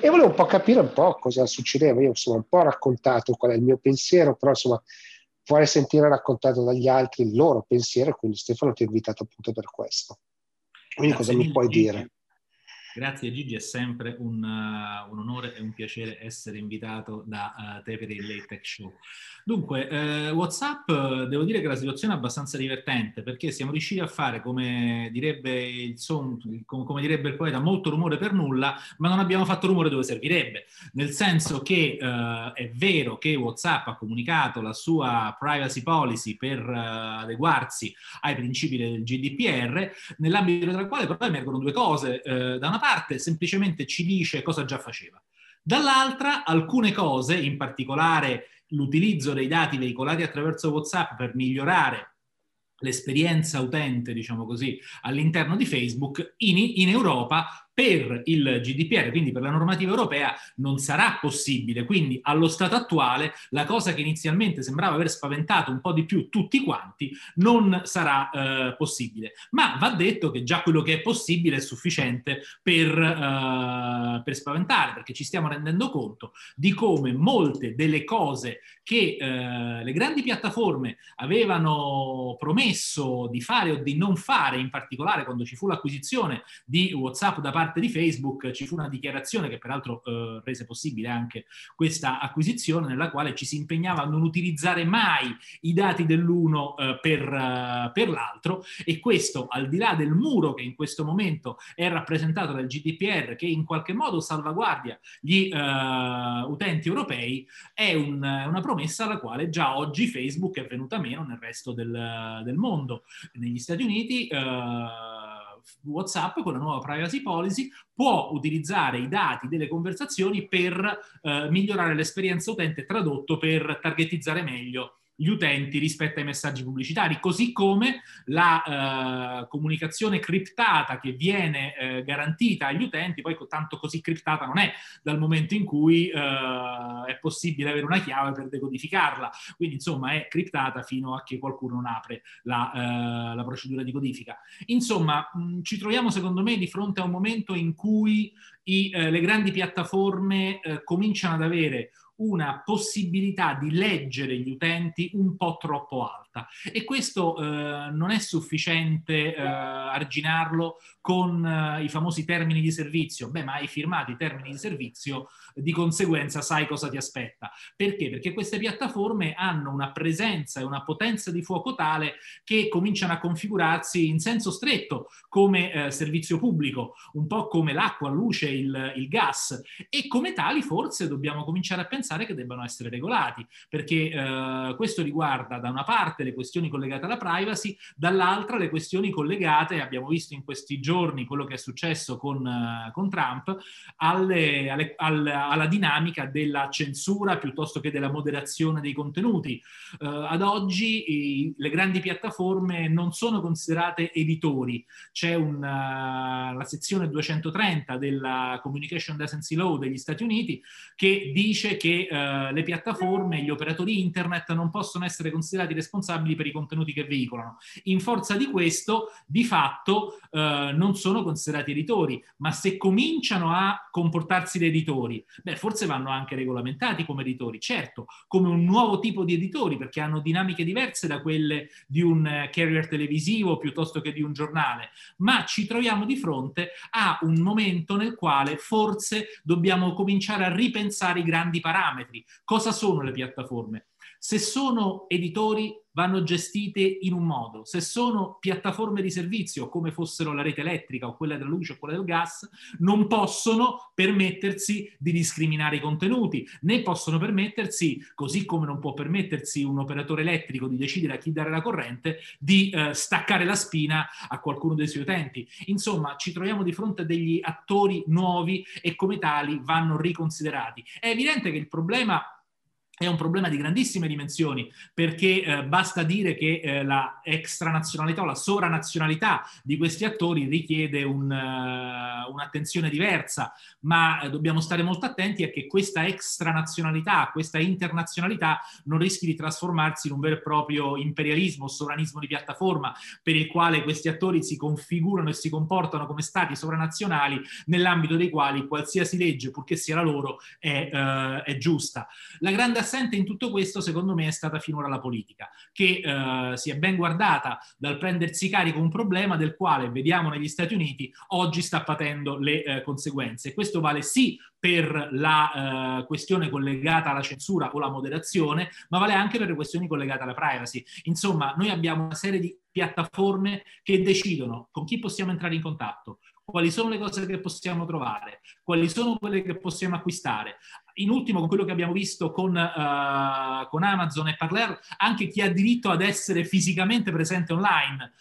[0.00, 2.00] e volevo un po' capire un po' cosa succedeva.
[2.00, 4.80] Io insomma un po' raccontato qual è il mio pensiero, però insomma
[5.46, 9.64] vorrei sentire raccontato dagli altri il loro pensiero, quindi Stefano ti ho invitato appunto per
[9.70, 10.18] questo.
[10.94, 12.10] Quindi Grazie cosa mi puoi dire?
[12.98, 17.82] Grazie Gigi, è sempre un, uh, un, onore e un piacere essere invitato da uh,
[17.84, 18.92] te per il Late Tech Show.
[19.44, 20.90] Dunque, eh, WhatsApp,
[21.26, 25.66] devo dire che la situazione è abbastanza divertente perché siamo riusciti a fare, come direbbe
[25.66, 29.66] il, son, come, come direbbe il poeta, molto rumore per nulla, ma non abbiamo fatto
[29.66, 30.66] rumore dove servirebbe.
[30.92, 36.68] Nel senso che eh, è vero che WhatsApp ha comunicato la sua privacy policy per
[36.68, 42.20] uh, adeguarsi ai principi del GDPR, nell'ambito del quale però emergono due cose.
[42.20, 42.87] Eh, da una parte
[43.18, 45.22] semplicemente ci dice cosa già faceva.
[45.62, 52.16] Dall'altra, alcune cose, in particolare l'utilizzo dei dati veicolati attraverso WhatsApp per migliorare
[52.80, 59.40] l'esperienza utente, diciamo così, all'interno di Facebook, in, in Europa per il GDPR, quindi per
[59.40, 61.84] la normativa europea, non sarà possibile.
[61.84, 66.28] Quindi allo stato attuale la cosa che inizialmente sembrava aver spaventato un po' di più
[66.28, 69.34] tutti quanti non sarà eh, possibile.
[69.52, 74.94] Ma va detto che già quello che è possibile è sufficiente per, eh, per spaventare,
[74.94, 80.96] perché ci stiamo rendendo conto di come molte delle cose che eh, le grandi piattaforme
[81.16, 86.92] avevano promesso di fare o di non fare, in particolare quando ci fu l'acquisizione di
[86.92, 91.08] WhatsApp da parte parte di Facebook ci fu una dichiarazione che peraltro eh, rese possibile
[91.08, 91.44] anche
[91.74, 96.98] questa acquisizione nella quale ci si impegnava a non utilizzare mai i dati dell'uno eh,
[97.00, 101.58] per, uh, per l'altro e questo al di là del muro che in questo momento
[101.74, 108.22] è rappresentato dal GDPR che in qualche modo salvaguardia gli uh, utenti europei è un,
[108.22, 113.04] una promessa alla quale già oggi Facebook è venuta meno nel resto del, del mondo.
[113.34, 115.17] Negli Stati Uniti uh,
[115.84, 121.94] WhatsApp con la nuova privacy policy può utilizzare i dati delle conversazioni per eh, migliorare
[121.94, 129.42] l'esperienza utente tradotto per targetizzare meglio gli utenti rispetto ai messaggi pubblicitari, così come la
[129.42, 134.72] eh, comunicazione criptata che viene eh, garantita agli utenti, poi tanto così criptata non è
[135.02, 136.12] dal momento in cui eh,
[137.08, 141.74] è possibile avere una chiave per decodificarla, quindi insomma è criptata fino a che qualcuno
[141.74, 144.38] non apre la, eh, la procedura di codifica.
[144.66, 148.32] Insomma, mh, ci troviamo secondo me di fronte a un momento in cui
[148.68, 155.10] i, eh, le grandi piattaforme eh, cominciano ad avere una possibilità di leggere gli utenti
[155.14, 156.27] un po' troppo alta
[156.72, 163.30] e questo eh, non è sufficiente eh, arginarlo con eh, i famosi termini di servizio.
[163.30, 167.50] Beh, ma hai firmato i termini di servizio, di conseguenza sai cosa ti aspetta.
[167.76, 168.10] Perché?
[168.10, 173.18] Perché queste piattaforme hanno una presenza e una potenza di fuoco tale che cominciano a
[173.18, 178.92] configurarsi in senso stretto come eh, servizio pubblico, un po' come l'acqua, la luce, il,
[178.96, 184.10] il gas e come tali forse dobbiamo cominciare a pensare che debbano essere regolati, perché
[184.10, 189.80] eh, questo riguarda da una parte le questioni collegate alla privacy, dall'altra le questioni collegate,
[189.80, 193.56] abbiamo visto in questi giorni quello che è successo con, uh, con Trump,
[193.96, 199.60] alle, alle, al, alla dinamica della censura piuttosto che della moderazione dei contenuti.
[199.98, 207.08] Uh, ad oggi i, le grandi piattaforme non sono considerate editori, c'è una, la sezione
[207.08, 210.62] 230 della Communication Decency Law degli Stati Uniti
[210.94, 216.34] che dice che uh, le piattaforme, gli operatori internet non possono essere considerati responsabili responsabili
[216.34, 217.58] per i contenuti che veicolano.
[217.84, 223.88] In forza di questo, di fatto, eh, non sono considerati editori, ma se cominciano a
[223.90, 229.24] comportarsi da editori, beh, forse vanno anche regolamentati come editori, certo, come un nuovo tipo
[229.24, 234.12] di editori, perché hanno dinamiche diverse da quelle di un eh, carrier televisivo piuttosto che
[234.12, 239.92] di un giornale, ma ci troviamo di fronte a un momento nel quale forse dobbiamo
[239.92, 242.24] cominciare a ripensare i grandi parametri.
[242.44, 243.88] Cosa sono le piattaforme?
[244.18, 250.32] Se sono editori vanno gestite in un modo, se sono piattaforme di servizio come fossero
[250.32, 252.48] la rete elettrica o quella della luce o quella del gas,
[252.78, 259.64] non possono permettersi di discriminare i contenuti, né possono permettersi, così come non può permettersi
[259.64, 264.08] un operatore elettrico di decidere a chi dare la corrente, di eh, staccare la spina
[264.28, 265.48] a qualcuno dei suoi utenti.
[265.66, 270.84] Insomma, ci troviamo di fronte a degli attori nuovi e come tali vanno riconsiderati.
[271.00, 272.22] È evidente che il problema
[272.98, 278.24] è un problema di grandissime dimensioni perché eh, basta dire che eh, la extranazionalità o
[278.24, 285.06] la sovranazionalità di questi attori richiede un, uh, un'attenzione diversa, ma eh, dobbiamo stare molto
[285.06, 290.42] attenti a che questa extranazionalità, questa internazionalità non rischi di trasformarsi in un vero e
[290.42, 292.92] proprio imperialismo, sovranismo di piattaforma
[293.22, 298.30] per il quale questi attori si configurano e si comportano come stati sovranazionali nell'ambito dei
[298.30, 302.08] quali qualsiasi legge, purché sia la loro, è, uh, è giusta.
[302.40, 306.56] La grande assente in tutto questo, secondo me, è stata finora la politica, che eh,
[306.56, 311.12] si è ben guardata dal prendersi carico un problema del quale, vediamo negli Stati Uniti,
[311.28, 313.52] oggi sta patendo le eh, conseguenze.
[313.54, 319.12] Questo vale sì per la eh, questione collegata alla censura o la moderazione, ma vale
[319.12, 320.84] anche per le questioni collegate alla privacy.
[321.04, 326.18] Insomma, noi abbiamo una serie di piattaforme che decidono con chi possiamo entrare in contatto,
[326.44, 330.56] quali sono le cose che possiamo trovare, quali sono quelle che possiamo acquistare.
[331.00, 335.40] In ultimo, con quello che abbiamo visto con, uh, con Amazon e Parler, anche chi
[335.40, 338.12] ha diritto ad essere fisicamente presente online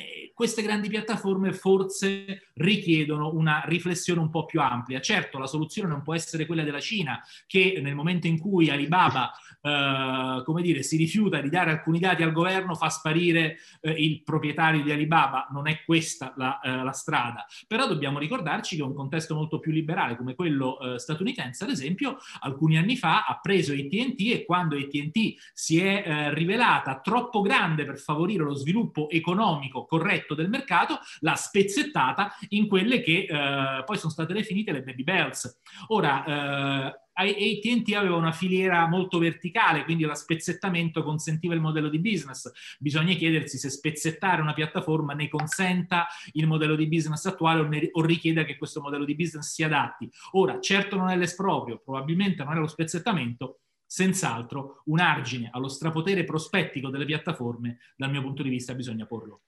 [0.00, 4.98] eh, queste grandi piattaforme forse richiedono una riflessione un po' più amplia.
[5.00, 9.32] Certo, la soluzione non può essere quella della Cina, che nel momento in cui Alibaba,
[9.60, 14.22] eh, come dire, si rifiuta di dare alcuni dati al governo, fa sparire eh, il
[14.22, 15.48] proprietario di Alibaba.
[15.50, 17.44] Non è questa la, eh, la, strada.
[17.66, 22.16] Però dobbiamo ricordarci che un contesto molto più liberale come quello eh, statunitense, ad esempio,
[22.40, 27.98] alcuni anni fa ha preso ATT e quando ATT si è rivelata troppo grande per
[27.98, 34.12] favorire lo sviluppo economico corretto del mercato, l'ha spezzettata in quelle che eh, poi sono
[34.12, 35.60] state definite le baby bells.
[35.88, 41.98] Ora, eh, ATT aveva una filiera molto verticale, quindi lo spezzettamento consentiva il modello di
[41.98, 42.50] business.
[42.78, 47.88] Bisogna chiedersi se spezzettare una piattaforma ne consenta il modello di business attuale o, ne,
[47.90, 50.08] o richieda che questo modello di business si adatti.
[50.32, 56.22] Ora, certo non è l'esproprio, probabilmente non è lo spezzettamento, senz'altro un argine allo strapotere
[56.22, 59.40] prospettico delle piattaforme, dal mio punto di vista, bisogna porlo.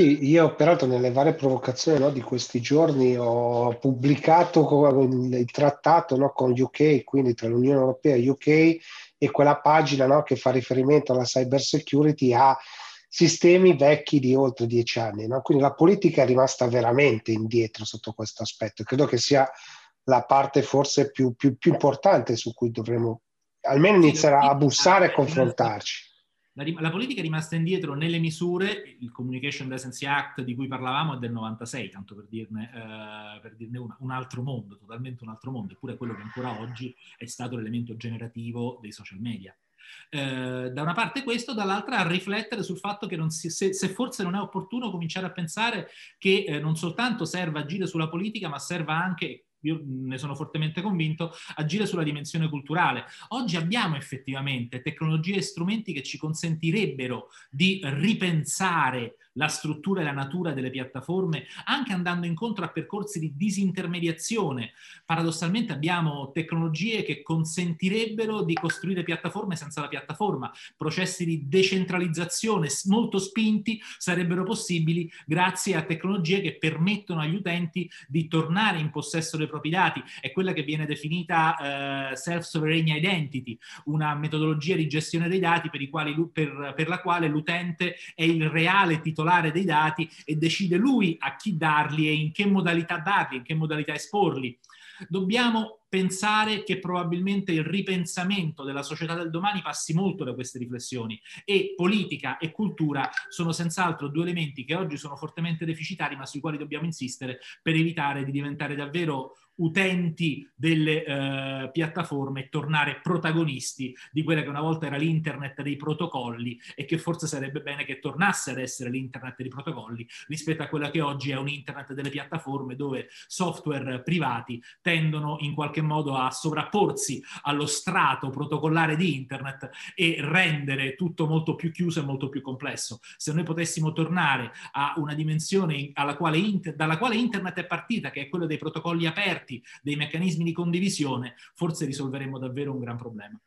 [0.00, 6.32] Sì, io peraltro nelle varie provocazioni no, di questi giorni ho pubblicato il trattato no,
[6.32, 8.46] con UK, quindi tra l'Unione Europea e UK,
[9.18, 12.56] e quella pagina no, che fa riferimento alla cyber security a
[13.10, 15.28] sistemi vecchi di oltre dieci anni.
[15.42, 18.84] Quindi la politica è rimasta veramente indietro sotto questo aspetto.
[18.84, 19.46] Credo che sia
[20.04, 23.20] la parte forse più, più, più importante su cui dovremmo
[23.68, 26.09] almeno iniziare a bussare e confrontarci
[26.54, 31.14] La, la, politica è rimasta indietro nelle misure, il Communication Decency Act di cui parlavamo
[31.14, 35.30] è del 96, tanto per dirne, eh, per dirne una, un altro mondo, totalmente un
[35.30, 39.56] altro mondo, eppure quello che ancora oggi è stato l'elemento generativo dei social media.
[40.08, 44.22] Eh, da una parte questo, dall'altra a riflettere sul fatto che si, se, se, forse
[44.22, 45.88] non è opportuno cominciare a pensare
[46.18, 50.80] che eh, non soltanto serva agire sulla politica, ma serva anche, io ne sono fortemente
[50.80, 53.04] convinto, agire sulla dimensione culturale.
[53.28, 60.12] Oggi abbiamo effettivamente tecnologie e strumenti che ci consentirebbero di ripensare la struttura e la
[60.12, 64.72] natura delle piattaforme, anche andando incontro a percorsi di disintermediazione.
[65.04, 73.18] Paradossalmente abbiamo tecnologie che consentirebbero di costruire piattaforme senza la piattaforma, processi di decentralizzazione molto
[73.18, 79.46] spinti sarebbero possibili grazie a tecnologie che permettono agli utenti di tornare in possesso dei
[79.46, 80.02] propri dati.
[80.20, 85.88] È quella che viene definita eh, self-sovereign identity, una metodologia di gestione dei dati per,
[85.88, 90.76] quali, per, per la quale l'utente è il reale titolare titolare dei dati e decide
[90.76, 94.58] lui a chi darli e in che modalità darli, in che modalità esporli.
[95.08, 101.18] Dobbiamo pensare che probabilmente il ripensamento della società del domani passi molto da queste riflessioni
[101.44, 106.40] e politica e cultura sono senz'altro due elementi che oggi sono fortemente deficitari ma sui
[106.40, 113.96] quali dobbiamo insistere per evitare di diventare davvero utenti delle eh, piattaforme e tornare protagonisti
[114.12, 117.98] di quella che una volta era l'internet dei protocolli e che forse sarebbe bene che
[117.98, 122.10] tornasse ad essere l'internet dei protocolli rispetto a quella che oggi è un internet delle
[122.10, 129.70] piattaforme dove software privati tendono in qualche modo a sovrapporsi allo strato protocollare di internet
[129.94, 133.00] e rendere tutto molto più chiuso e molto più complesso.
[133.16, 138.22] Se noi potessimo tornare a una dimensione quale inter- dalla quale internet è partita, che
[138.22, 142.96] è quella dei protocolli aperti, aperti, dei meccanismi di condivisione, forse risolveremo davvero un gran
[142.96, 143.38] problema.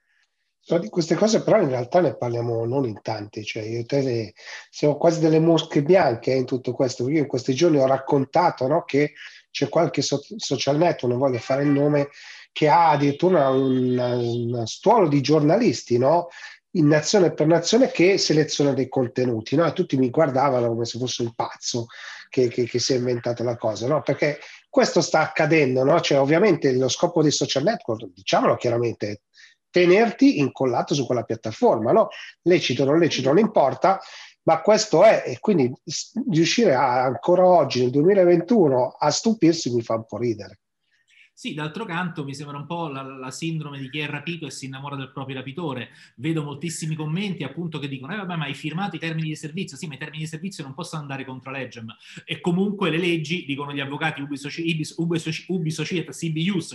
[0.65, 3.85] So, di queste cose però in realtà ne parliamo non in tanti, cioè io e
[3.85, 4.33] te le,
[4.69, 8.83] siamo quasi delle mosche bianche in tutto questo, io in questi giorni ho raccontato no,
[8.85, 9.13] che
[9.51, 12.09] c'è qualche so- social network, non voglio fare il nome,
[12.53, 16.29] che ha addirittura un stuolo di giornalisti, no?
[16.75, 19.65] in nazione per nazione che seleziona dei contenuti, no?
[19.65, 21.87] E tutti mi guardavano come se fosse un pazzo
[22.29, 24.01] che, che, che si è inventato la cosa, no?
[24.01, 24.39] Perché
[24.73, 26.01] questo sta accadendo, no?
[26.01, 29.19] Cioè, ovviamente lo scopo dei social network, diciamolo chiaramente, è
[29.69, 32.07] tenerti incollato su quella piattaforma, no?
[32.41, 33.99] Lecito o non lecito, non importa,
[34.45, 35.71] ma questo è, e quindi
[36.27, 40.61] riuscire a, ancora oggi, nel 2021, a stupirsi mi fa un po' ridere.
[41.35, 44.51] Sì, d'altro canto mi sembra un po' la, la, sindrome di chi è rapito e
[44.51, 45.89] si innamora del proprio rapitore.
[46.17, 49.75] Vedo moltissimi commenti appunto che dicono, eh vabbè ma hai firmato i termini di servizio,
[49.75, 53.45] sì ma i termini di servizio non possono andare contro legem e comunque le leggi,
[53.45, 54.61] dicono gli avvocati ubi, soci,
[54.97, 56.23] ubi, soci, ubi societas,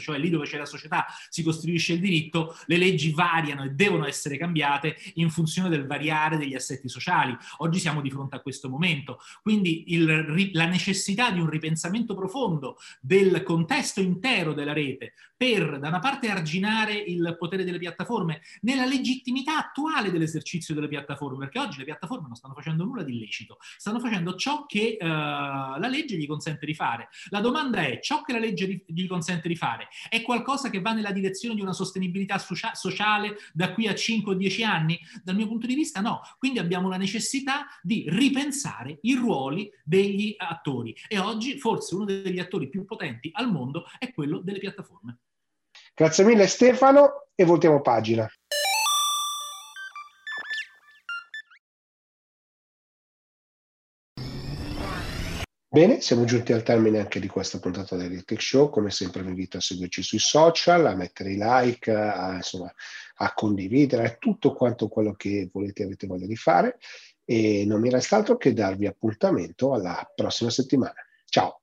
[0.00, 4.06] cioè lì dove c'è la società si costruisce il diritto, le leggi variano e devono
[4.06, 7.34] essere cambiate in funzione del variare degli assetti sociali.
[7.58, 12.76] Oggi siamo di fronte a questo momento, quindi il, la necessità di un ripensamento profondo
[13.00, 18.84] del contesto intero della rete per, da una parte, arginare il potere delle piattaforme nella
[18.84, 23.58] legittimità attuale dell'esercizio delle piattaforme, perché oggi le piattaforme non stanno facendo nulla di illecito,
[23.76, 27.08] stanno facendo ciò che uh, la legge gli consente di fare.
[27.28, 30.92] La domanda è, ciò che la legge gli consente di fare è qualcosa che va
[30.92, 34.98] nella direzione di una sostenibilità socia- sociale da qui a 5 o 10 anni?
[35.22, 36.20] Dal mio punto di vista no.
[36.36, 42.40] Quindi abbiamo la necessità di ripensare i ruoli degli attori e oggi forse uno degli
[42.40, 45.18] attori più potenti al mondo è quello delle piattaforme.
[45.98, 48.24] Grazie mille Stefano e voltiamo pagina.
[55.68, 58.70] Bene, siamo giunti al termine anche di questa puntata del Tech Show.
[58.70, 62.72] Come sempre vi invito a seguirci sui social, a mettere i like, a, insomma,
[63.16, 66.78] a condividere tutto quanto quello che volete e avete voglia di fare.
[67.24, 70.94] E non mi resta altro che darvi appuntamento alla prossima settimana.
[71.24, 71.62] Ciao!